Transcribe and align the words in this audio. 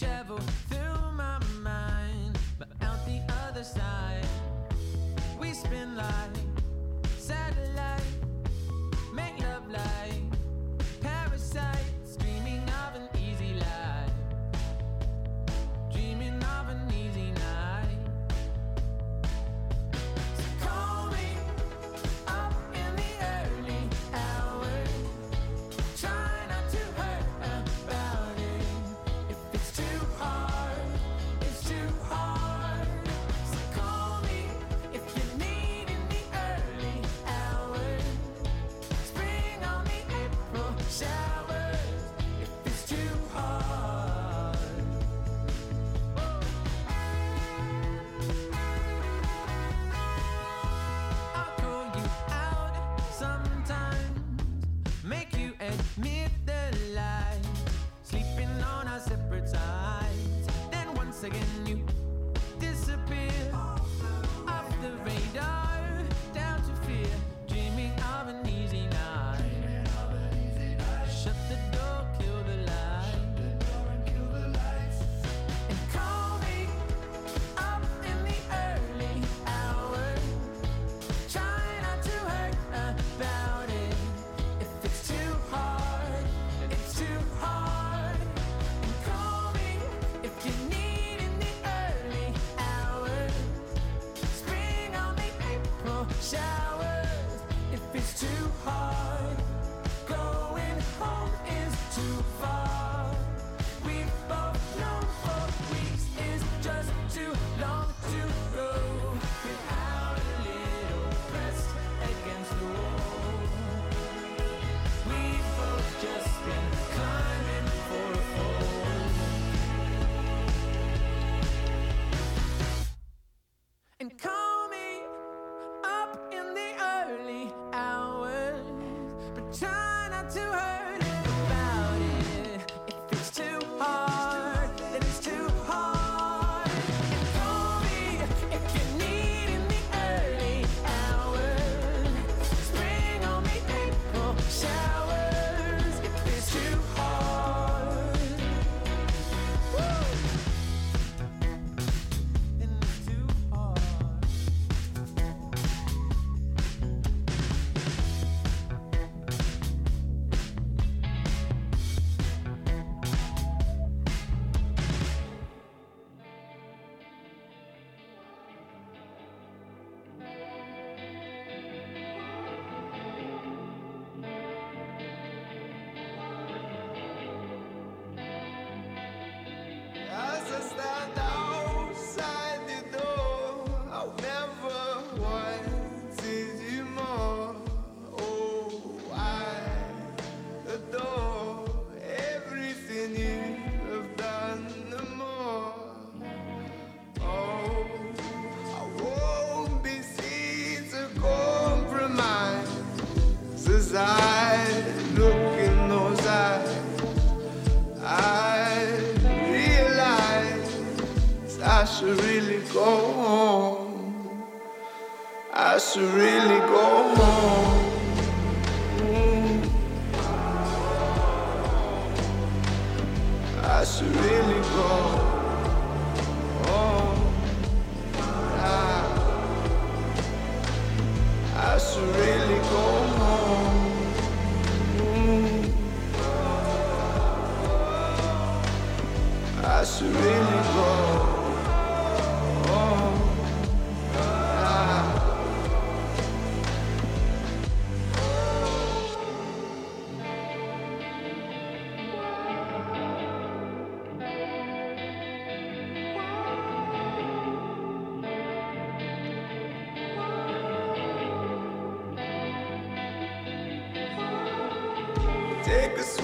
travel 0.00 0.38
through 0.70 1.12
my 1.12 1.38
mind, 1.62 2.38
but 2.58 2.68
out 2.80 3.04
the 3.04 3.20
other 3.46 3.62
side, 3.62 4.24
we 5.38 5.52
spin 5.52 5.94
like. 5.94 6.39
niggas 265.90 266.19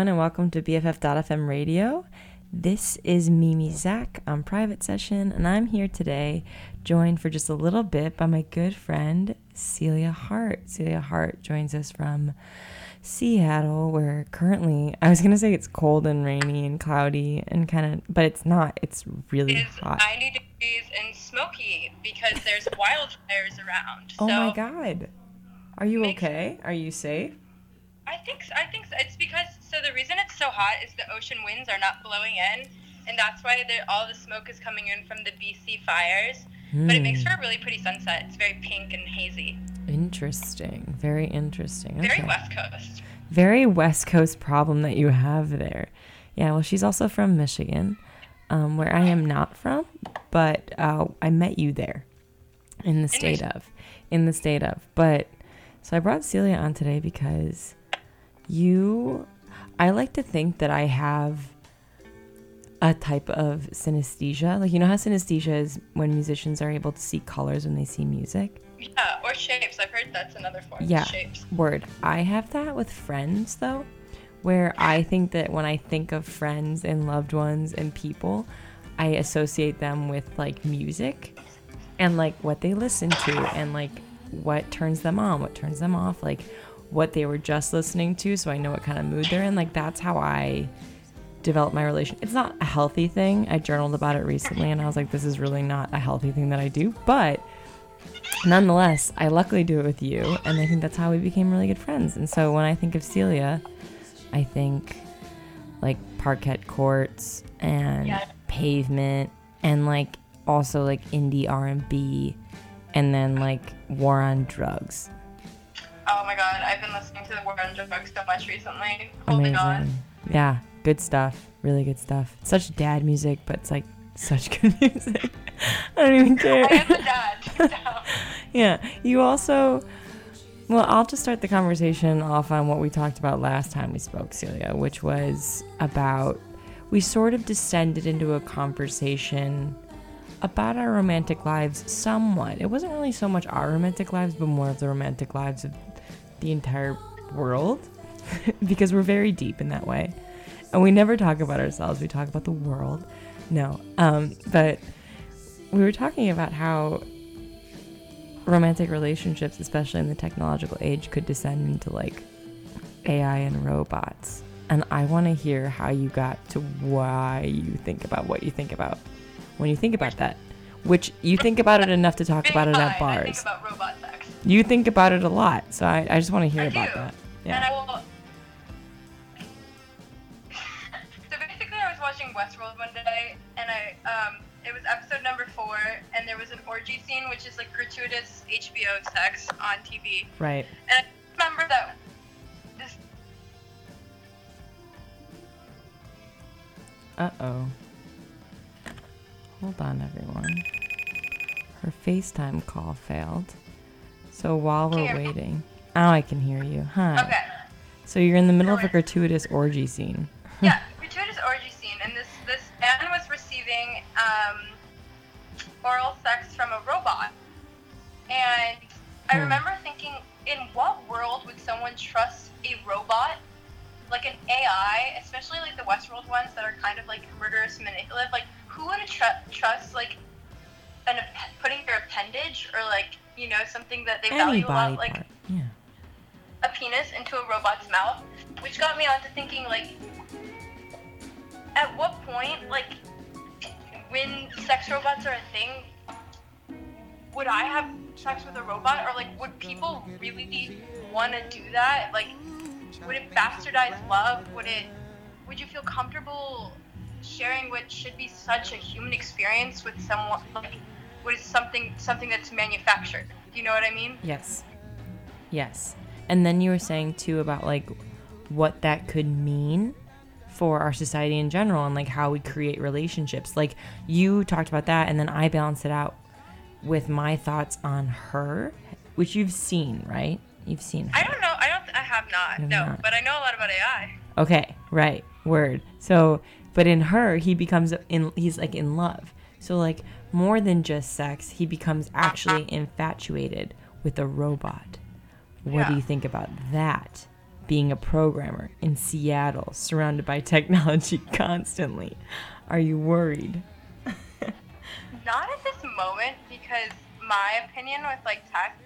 everyone, 0.00 0.08
and 0.08 0.18
welcome 0.18 0.50
to 0.50 0.62
BFF.FM 0.62 1.46
radio. 1.46 2.06
This 2.50 2.96
is 3.04 3.28
Mimi 3.28 3.70
Zach 3.70 4.22
on 4.26 4.42
Private 4.42 4.82
Session, 4.82 5.30
and 5.30 5.46
I'm 5.46 5.66
here 5.66 5.88
today, 5.88 6.42
joined 6.82 7.20
for 7.20 7.28
just 7.28 7.50
a 7.50 7.54
little 7.54 7.82
bit 7.82 8.16
by 8.16 8.24
my 8.24 8.46
good 8.50 8.74
friend 8.74 9.34
Celia 9.52 10.10
Hart. 10.10 10.62
Celia 10.70 11.00
Hart 11.02 11.42
joins 11.42 11.74
us 11.74 11.92
from 11.92 12.32
Seattle, 13.02 13.90
where 13.90 14.24
currently 14.30 14.94
I 15.02 15.10
was 15.10 15.20
gonna 15.20 15.36
say 15.36 15.52
it's 15.52 15.66
cold 15.66 16.06
and 16.06 16.24
rainy 16.24 16.64
and 16.64 16.80
cloudy 16.80 17.44
and 17.48 17.68
kind 17.68 17.92
of, 17.92 18.00
but 18.08 18.24
it's 18.24 18.46
not. 18.46 18.80
It's 18.82 19.04
really 19.30 19.56
It's 19.56 19.76
hot. 19.80 20.00
90 20.08 20.30
degrees 20.30 20.84
and 20.98 21.14
smoky 21.14 21.92
because 22.02 22.42
there's 22.44 22.64
wildfires 22.72 23.58
around. 23.58 24.14
Oh 24.18 24.26
so 24.28 24.34
my 24.34 24.52
god, 24.54 25.10
are 25.76 25.84
you 25.84 26.06
okay? 26.06 26.58
Are 26.64 26.72
you 26.72 26.90
safe? 26.90 27.34
I 28.06 28.16
think 28.24 28.42
so. 28.42 28.54
I 28.56 28.64
think 28.64 28.86
so. 28.86 28.96
it's 28.98 29.16
because 29.16 29.59
so 29.70 29.76
the 29.86 29.92
reason 29.94 30.16
it's 30.24 30.36
so 30.38 30.46
hot 30.50 30.82
is 30.84 30.92
the 30.96 31.10
ocean 31.14 31.38
winds 31.44 31.68
are 31.68 31.78
not 31.78 32.02
blowing 32.02 32.34
in, 32.54 32.66
and 33.06 33.18
that's 33.18 33.42
why 33.44 33.56
all 33.88 34.06
the 34.08 34.14
smoke 34.14 34.48
is 34.50 34.58
coming 34.58 34.88
in 34.88 35.06
from 35.06 35.18
the 35.24 35.30
BC 35.32 35.80
fires. 35.84 36.38
But 36.72 36.94
it 36.96 37.02
makes 37.02 37.22
Hmm. 37.22 37.28
for 37.28 37.34
a 37.34 37.40
really 37.40 37.58
pretty 37.58 37.78
sunset. 37.78 38.24
It's 38.28 38.36
very 38.36 38.54
pink 38.62 38.92
and 38.92 39.02
hazy. 39.08 39.58
Interesting. 39.88 40.94
Very 40.98 41.26
interesting. 41.26 42.00
Very 42.00 42.22
West 42.22 42.52
Coast. 42.52 43.02
very 43.30 43.66
West 43.66 44.06
Coast 44.06 44.38
problem 44.40 44.82
that 44.82 44.96
you 44.96 45.08
have 45.08 45.50
there. 45.58 45.88
Yeah, 46.36 46.52
well, 46.52 46.62
she's 46.62 46.82
also 46.84 47.08
from 47.08 47.36
Michigan, 47.36 47.96
um, 48.50 48.76
where 48.76 48.92
I 48.94 49.00
am 49.06 49.24
not 49.26 49.56
from, 49.56 49.84
but 50.30 50.72
uh, 50.78 51.06
I 51.20 51.30
met 51.30 51.58
you 51.58 51.72
there 51.72 52.04
in 52.84 53.02
the 53.02 53.08
state 53.08 53.40
Mich- 53.42 53.50
of. 53.54 53.66
In 54.10 54.26
the 54.26 54.32
state 54.32 54.62
of. 54.62 54.86
But 54.94 55.26
so 55.82 55.96
I 55.96 56.00
brought 56.00 56.24
Celia 56.24 56.56
on 56.56 56.72
today 56.74 57.00
because 57.00 57.74
you, 58.48 59.26
I 59.80 59.90
like 59.90 60.12
to 60.12 60.22
think 60.22 60.58
that 60.58 60.70
I 60.70 60.82
have 60.82 61.50
a 62.82 62.92
type 62.92 63.30
of 63.30 63.62
synesthesia. 63.72 64.60
Like, 64.60 64.72
you 64.72 64.78
know 64.78 64.86
how 64.86 64.94
synesthesia 64.94 65.58
is 65.58 65.80
when 65.94 66.12
musicians 66.12 66.60
are 66.60 66.70
able 66.70 66.92
to 66.92 67.00
see 67.00 67.20
colors 67.20 67.64
when 67.64 67.76
they 67.76 67.86
see 67.86 68.04
music? 68.04 68.62
Yeah, 68.78 69.20
or 69.24 69.32
shapes. 69.32 69.78
I've 69.78 69.88
heard 69.88 70.10
that's 70.12 70.36
another 70.36 70.60
form. 70.60 70.84
Yeah. 70.84 71.04
Shapes. 71.04 71.46
Word. 71.52 71.86
I 72.02 72.20
have 72.20 72.50
that 72.50 72.76
with 72.76 72.92
friends 72.92 73.56
though, 73.56 73.86
where 74.42 74.74
I 74.76 75.02
think 75.02 75.30
that 75.30 75.50
when 75.50 75.64
I 75.64 75.78
think 75.78 76.12
of 76.12 76.26
friends 76.26 76.84
and 76.84 77.06
loved 77.06 77.32
ones 77.32 77.72
and 77.72 77.94
people, 77.94 78.46
I 78.98 79.06
associate 79.06 79.78
them 79.78 80.10
with 80.10 80.38
like 80.38 80.62
music 80.62 81.38
and 81.98 82.18
like 82.18 82.36
what 82.44 82.60
they 82.60 82.74
listen 82.74 83.08
to 83.08 83.32
and 83.54 83.72
like 83.72 83.92
what 84.30 84.70
turns 84.70 85.00
them 85.00 85.18
on, 85.18 85.40
what 85.40 85.54
turns 85.54 85.80
them 85.80 85.94
off, 85.94 86.22
like 86.22 86.40
what 86.90 87.12
they 87.12 87.24
were 87.26 87.38
just 87.38 87.72
listening 87.72 88.14
to 88.16 88.36
so 88.36 88.50
I 88.50 88.58
know 88.58 88.70
what 88.70 88.82
kind 88.82 88.98
of 88.98 89.04
mood 89.04 89.26
they're 89.26 89.42
in. 89.42 89.54
Like 89.54 89.72
that's 89.72 90.00
how 90.00 90.16
I 90.18 90.68
develop 91.42 91.72
my 91.72 91.84
relation. 91.84 92.16
It's 92.20 92.32
not 92.32 92.54
a 92.60 92.64
healthy 92.64 93.08
thing. 93.08 93.46
I 93.48 93.58
journaled 93.58 93.94
about 93.94 94.16
it 94.16 94.24
recently 94.24 94.70
and 94.70 94.80
I 94.82 94.86
was 94.86 94.96
like 94.96 95.10
this 95.10 95.24
is 95.24 95.38
really 95.38 95.62
not 95.62 95.88
a 95.92 95.98
healthy 95.98 96.32
thing 96.32 96.50
that 96.50 96.58
I 96.60 96.68
do, 96.68 96.94
but 97.06 97.40
nonetheless, 98.46 99.12
I 99.16 99.28
luckily 99.28 99.64
do 99.64 99.80
it 99.80 99.84
with 99.84 100.02
you, 100.02 100.36
and 100.44 100.58
I 100.58 100.66
think 100.66 100.80
that's 100.80 100.96
how 100.96 101.10
we 101.10 101.18
became 101.18 101.50
really 101.50 101.66
good 101.66 101.78
friends. 101.78 102.16
And 102.16 102.28
so 102.28 102.52
when 102.52 102.64
I 102.64 102.74
think 102.74 102.94
of 102.94 103.02
Celia, 103.02 103.60
I 104.32 104.44
think 104.44 104.96
like 105.82 105.96
parquet 106.18 106.58
courts 106.66 107.42
and 107.60 108.06
Yeah. 108.08 108.24
pavement, 108.48 109.30
and 109.62 109.86
like 109.86 110.16
also 110.46 110.84
like 110.84 111.04
indie 111.10 111.48
R 111.48 111.66
and 111.66 111.86
B, 111.88 112.34
and 112.94 113.14
then 113.14 113.36
like 113.36 113.72
war 113.88 114.20
on 114.20 114.44
drugs. 114.44 115.10
Oh 116.12 116.24
my 116.24 116.34
god, 116.34 116.60
I've 116.64 116.80
been 116.80 116.92
listening 116.92 117.24
to 117.24 117.30
the 117.30 117.40
War 117.44 117.54
on 117.64 117.74
Drugs 117.74 118.12
so 118.14 118.22
much 118.26 118.48
recently. 118.48 119.12
Oh 119.28 119.34
Holding 119.34 119.54
on. 119.54 119.76
Amazing. 119.76 119.94
Yeah, 120.30 120.58
good 120.82 121.00
stuff. 121.00 121.46
Really 121.62 121.84
good 121.84 121.98
stuff. 121.98 122.36
Such 122.42 122.74
dad 122.74 123.04
music, 123.04 123.38
but 123.46 123.56
it's 123.56 123.70
like 123.70 123.84
such 124.16 124.60
good 124.60 124.78
music. 124.80 125.30
I 125.96 126.02
don't 126.02 126.14
even 126.14 126.36
care. 126.36 126.64
I 126.64 126.74
am 126.74 126.88
the 126.88 127.68
dad. 127.68 128.04
Yeah. 128.52 128.84
You 129.04 129.20
also, 129.20 129.80
well, 130.68 130.84
I'll 130.88 131.06
just 131.06 131.22
start 131.22 131.40
the 131.40 131.46
conversation 131.46 132.20
off 132.20 132.50
on 132.50 132.66
what 132.66 132.80
we 132.80 132.90
talked 132.90 133.20
about 133.20 133.40
last 133.40 133.70
time 133.70 133.92
we 133.92 134.00
spoke, 134.00 134.34
Celia, 134.34 134.72
which 134.74 135.04
was 135.04 135.62
about 135.78 136.40
we 136.90 137.00
sort 137.00 137.32
of 137.32 137.46
descended 137.46 138.06
into 138.06 138.32
a 138.32 138.40
conversation 138.40 139.76
about 140.42 140.76
our 140.76 140.90
romantic 140.90 141.44
lives 141.44 141.88
somewhat. 141.88 142.60
It 142.60 142.66
wasn't 142.66 142.92
really 142.92 143.12
so 143.12 143.28
much 143.28 143.46
our 143.46 143.70
romantic 143.70 144.12
lives, 144.12 144.34
but 144.34 144.46
more 144.46 144.70
of 144.70 144.80
the 144.80 144.88
romantic 144.88 145.34
lives 145.34 145.64
of 145.64 145.72
the 146.40 146.52
entire 146.52 146.96
world 147.34 147.80
because 148.66 148.92
we're 148.92 149.02
very 149.02 149.32
deep 149.32 149.60
in 149.60 149.68
that 149.70 149.86
way. 149.86 150.12
And 150.72 150.82
we 150.82 150.90
never 150.90 151.16
talk 151.16 151.40
about 151.40 151.60
ourselves, 151.60 152.00
we 152.00 152.08
talk 152.08 152.28
about 152.28 152.44
the 152.44 152.52
world. 152.52 153.04
No. 153.50 153.80
Um, 153.98 154.36
but 154.52 154.78
we 155.72 155.80
were 155.80 155.92
talking 155.92 156.30
about 156.30 156.52
how 156.52 157.02
romantic 158.46 158.90
relationships, 158.90 159.58
especially 159.60 160.00
in 160.00 160.08
the 160.08 160.14
technological 160.14 160.76
age, 160.80 161.10
could 161.10 161.26
descend 161.26 161.68
into 161.68 161.92
like 161.92 162.22
AI 163.06 163.38
and 163.38 163.64
robots. 163.64 164.42
And 164.68 164.84
I 164.90 165.04
want 165.04 165.26
to 165.26 165.34
hear 165.34 165.68
how 165.68 165.90
you 165.90 166.08
got 166.10 166.48
to 166.50 166.60
why 166.60 167.42
you 167.52 167.74
think 167.84 168.04
about 168.04 168.26
what 168.26 168.42
you 168.42 168.50
think 168.50 168.72
about 168.72 168.98
when 169.58 169.68
you 169.70 169.76
think 169.76 169.94
about 169.94 170.16
that. 170.18 170.36
Which 170.84 171.12
you 171.20 171.36
think 171.36 171.58
about 171.58 171.82
it 171.82 171.90
enough 171.90 172.16
to 172.16 172.24
talk 172.24 172.48
about 172.48 172.68
it 172.68 172.76
at 172.76 172.98
fine. 172.98 173.18
I 173.18 173.22
think 173.24 173.44
bars. 173.44 173.44
About 174.42 174.46
robot 174.46 174.46
sex. 174.46 174.46
You 174.46 174.62
think 174.62 174.86
about 174.86 175.12
it 175.12 175.22
a 175.24 175.28
lot, 175.28 175.64
so 175.74 175.86
I, 175.86 176.06
I 176.10 176.18
just 176.18 176.30
want 176.30 176.44
to 176.44 176.48
hear 176.48 176.62
I 176.62 176.66
about 176.66 176.88
do. 176.88 176.94
that. 176.94 177.14
And 177.44 177.46
Yeah. 177.46 177.68
I 177.68 177.70
will. 177.72 178.02
so 181.30 181.36
basically, 181.48 181.78
I 181.78 181.90
was 181.90 182.00
watching 182.00 182.28
Westworld 182.34 182.78
one 182.78 182.88
day, 182.94 183.36
and 183.56 183.70
I 183.70 183.94
um, 184.08 184.36
it 184.64 184.72
was 184.74 184.82
episode 184.88 185.22
number 185.22 185.46
four, 185.56 185.78
and 186.16 186.28
there 186.28 186.36
was 186.38 186.50
an 186.50 186.58
orgy 186.68 187.02
scene, 187.06 187.28
which 187.30 187.46
is 187.46 187.56
like 187.58 187.72
gratuitous 187.72 188.44
HBO 188.50 189.02
sex 189.12 189.48
on 189.60 189.76
TV. 189.84 190.26
Right. 190.38 190.66
And 190.88 191.04
I 191.38 191.44
remember 191.44 191.66
that 191.68 191.96
this 192.78 192.96
Uh 197.18 197.30
oh. 197.40 197.66
Hold 199.60 199.80
on, 199.80 200.00
everyone. 200.00 200.56
Her 201.82 201.92
FaceTime 202.06 202.64
call 202.66 202.94
failed. 202.94 203.54
So 204.30 204.56
while 204.56 204.88
we're 204.90 205.00
you 205.02 205.06
hear 205.08 205.16
me? 205.16 205.26
waiting, 205.26 205.62
now 205.94 206.10
I 206.12 206.20
can 206.22 206.40
hear 206.40 206.62
you. 206.62 206.82
Hi. 206.94 207.22
okay. 207.24 207.44
So 208.04 208.18
you're 208.18 208.36
in 208.36 208.46
the 208.46 208.52
middle 208.52 208.74
of 208.74 208.82
a 208.82 208.88
gratuitous 208.88 209.46
orgy 209.50 209.86
scene. 209.86 210.28
yeah, 210.62 210.80
gratuitous 210.98 211.36
orgy 211.46 211.70
scene, 211.70 211.96
and 212.04 212.12
this 212.16 212.28
this 212.46 212.70
man 212.80 213.10
was 213.10 213.28
receiving 213.30 214.02
um, 214.16 214.56
oral 215.84 216.16
sex 216.24 216.54
from 216.54 216.70
a 216.70 216.80
robot, 216.88 217.32
and 218.30 218.78
I 219.30 219.36
Hmm. 219.36 219.42
remember 219.42 219.76
thinking, 219.82 220.14
in 220.46 220.58
what 220.72 221.08
world 221.08 221.42
would 221.46 221.60
someone 221.60 221.94
trust 221.96 222.50
a 222.64 222.74
robot, 222.88 223.38
like 224.10 224.26
an 224.26 224.34
AI, 224.48 225.20
especially 225.22 225.58
like 225.60 225.76
the 225.76 225.84
Westworld 225.84 226.28
ones 226.28 226.50
that 226.56 226.64
are 226.64 226.74
kind 226.82 226.98
of 226.98 227.06
like 227.06 227.22
murderous, 227.38 227.78
manipulative? 227.78 228.32
Like, 228.32 228.46
who 228.66 228.86
would 228.86 228.98
tr- 229.06 229.38
trust 229.52 229.94
like 229.94 230.16
an 231.06 231.16
putting 231.62 231.86
their 231.86 231.98
appendage 231.98 232.68
or 232.74 232.82
like 232.86 233.18
you 233.40 233.48
know 233.48 233.62
something 233.66 234.04
that 234.04 234.22
they 234.22 234.28
Any 234.28 234.38
value 234.38 234.66
a 234.66 234.68
lot, 234.68 234.98
like. 234.98 235.16
Yeah. 235.48 235.62
a 236.62 236.68
penis 236.68 237.08
into 237.16 237.36
a 237.36 237.48
robot's 237.48 237.88
mouth, 237.90 238.22
which 238.60 238.78
got 238.78 238.98
me 238.98 239.06
onto 239.06 239.28
thinking 239.34 239.64
like, 239.64 239.88
at 241.74 241.96
what 241.96 242.22
point, 242.26 242.68
like, 242.68 242.92
when 244.10 244.48
sex 244.66 244.90
robots 244.90 245.24
are 245.26 245.34
a 245.34 245.44
thing, 245.56 245.70
would 247.34 247.46
I 247.46 247.64
have 247.64 247.88
sex 248.16 248.44
with 248.44 248.56
a 248.56 248.62
robot, 248.62 249.06
or 249.08 249.14
like, 249.14 249.28
would 249.40 249.58
people 249.58 250.04
really 250.20 250.76
want 251.12 251.32
to 251.32 251.40
do 251.48 251.62
that? 251.72 252.10
Like, 252.12 252.28
would 253.06 253.16
it 253.16 253.30
bastardize 253.34 253.96
love? 254.08 254.52
Would 254.54 254.66
it? 254.66 254.84
Would 255.48 255.58
you 255.58 255.66
feel 255.66 255.82
comfortable 255.82 256.72
sharing 257.22 257.70
what 257.70 257.90
should 257.90 258.16
be 258.16 258.28
such 258.28 258.72
a 258.72 258.76
human 258.76 259.12
experience 259.12 259.84
with 259.84 259.98
someone 260.00 260.40
like? 260.54 260.74
What 261.22 261.34
is 261.34 261.40
something 261.40 261.94
something 261.96 262.28
that's 262.28 262.52
manufactured? 262.52 263.26
Do 263.52 263.58
you 263.58 263.64
know 263.64 263.72
what 263.72 263.84
I 263.84 263.94
mean? 263.94 264.18
Yes. 264.22 264.64
Yes. 265.50 265.96
And 266.28 266.46
then 266.46 266.60
you 266.60 266.70
were 266.70 266.78
saying 266.78 267.14
too 267.14 267.40
about 267.40 267.64
like 267.64 267.88
what 268.48 268.82
that 268.82 269.08
could 269.08 269.26
mean 269.26 269.94
for 270.48 270.80
our 270.80 270.92
society 270.92 271.38
in 271.38 271.50
general 271.50 271.86
and 271.86 271.94
like 271.94 272.08
how 272.08 272.30
we 272.30 272.38
create 272.40 272.80
relationships. 272.80 273.56
Like 273.56 273.74
you 274.06 274.44
talked 274.44 274.68
about 274.68 274.86
that 274.86 275.08
and 275.08 275.18
then 275.18 275.28
I 275.28 275.48
balanced 275.48 275.84
it 275.84 275.90
out 275.90 276.16
with 276.82 277.08
my 277.08 277.36
thoughts 277.36 277.78
on 277.84 278.06
her, 278.08 278.72
which 279.14 279.34
you've 279.34 279.52
seen, 279.52 280.04
right? 280.08 280.40
You've 280.66 280.82
seen 280.82 281.08
her. 281.08 281.16
I 281.16 281.24
don't 281.24 281.40
know. 281.40 281.54
I 281.58 281.68
don't. 281.68 281.96
I 281.96 282.02
have 282.02 282.30
not. 282.30 282.60
No, 282.60 282.86
not. 282.86 283.02
but 283.02 283.12
I 283.14 283.20
know 283.20 283.32
a 283.32 283.40
lot 283.40 283.54
about 283.54 283.70
AI. 283.70 284.14
Okay, 284.38 284.74
right. 284.90 285.24
Word. 285.44 285.82
So, 285.98 286.40
but 286.74 286.86
in 286.86 287.00
her, 287.00 287.36
he 287.36 287.54
becomes 287.54 287.94
in 288.08 288.32
he's 288.36 288.58
like 288.58 288.74
in 288.74 288.96
love. 288.96 289.32
So 289.58 289.76
like 289.76 290.00
more 290.32 290.60
than 290.60 290.82
just 290.82 291.12
sex, 291.12 291.50
he 291.50 291.66
becomes 291.66 292.10
ah, 292.14 292.18
actually 292.18 292.64
ah. 292.64 292.74
infatuated 292.74 293.74
with 294.02 294.18
a 294.18 294.26
robot. 294.26 294.98
What 295.64 295.88
do 295.88 295.94
you 295.94 296.00
think 296.00 296.24
about 296.24 296.48
that 296.72 297.26
being 297.66 297.92
a 297.92 297.96
programmer 297.96 298.70
in 298.80 298.96
Seattle, 298.96 299.72
surrounded 299.72 300.24
by 300.24 300.40
technology 300.54 301.18
constantly? 301.32 302.16
Are 302.68 302.78
you 302.78 302.98
worried? 302.98 303.62
Not 304.04 305.48
at 305.50 305.62
this 305.64 305.82
moment 305.96 306.36
because 306.48 306.90
my 307.26 307.60
opinion 307.68 308.02
with 308.02 308.18
like 308.24 308.50
tech, 308.50 308.78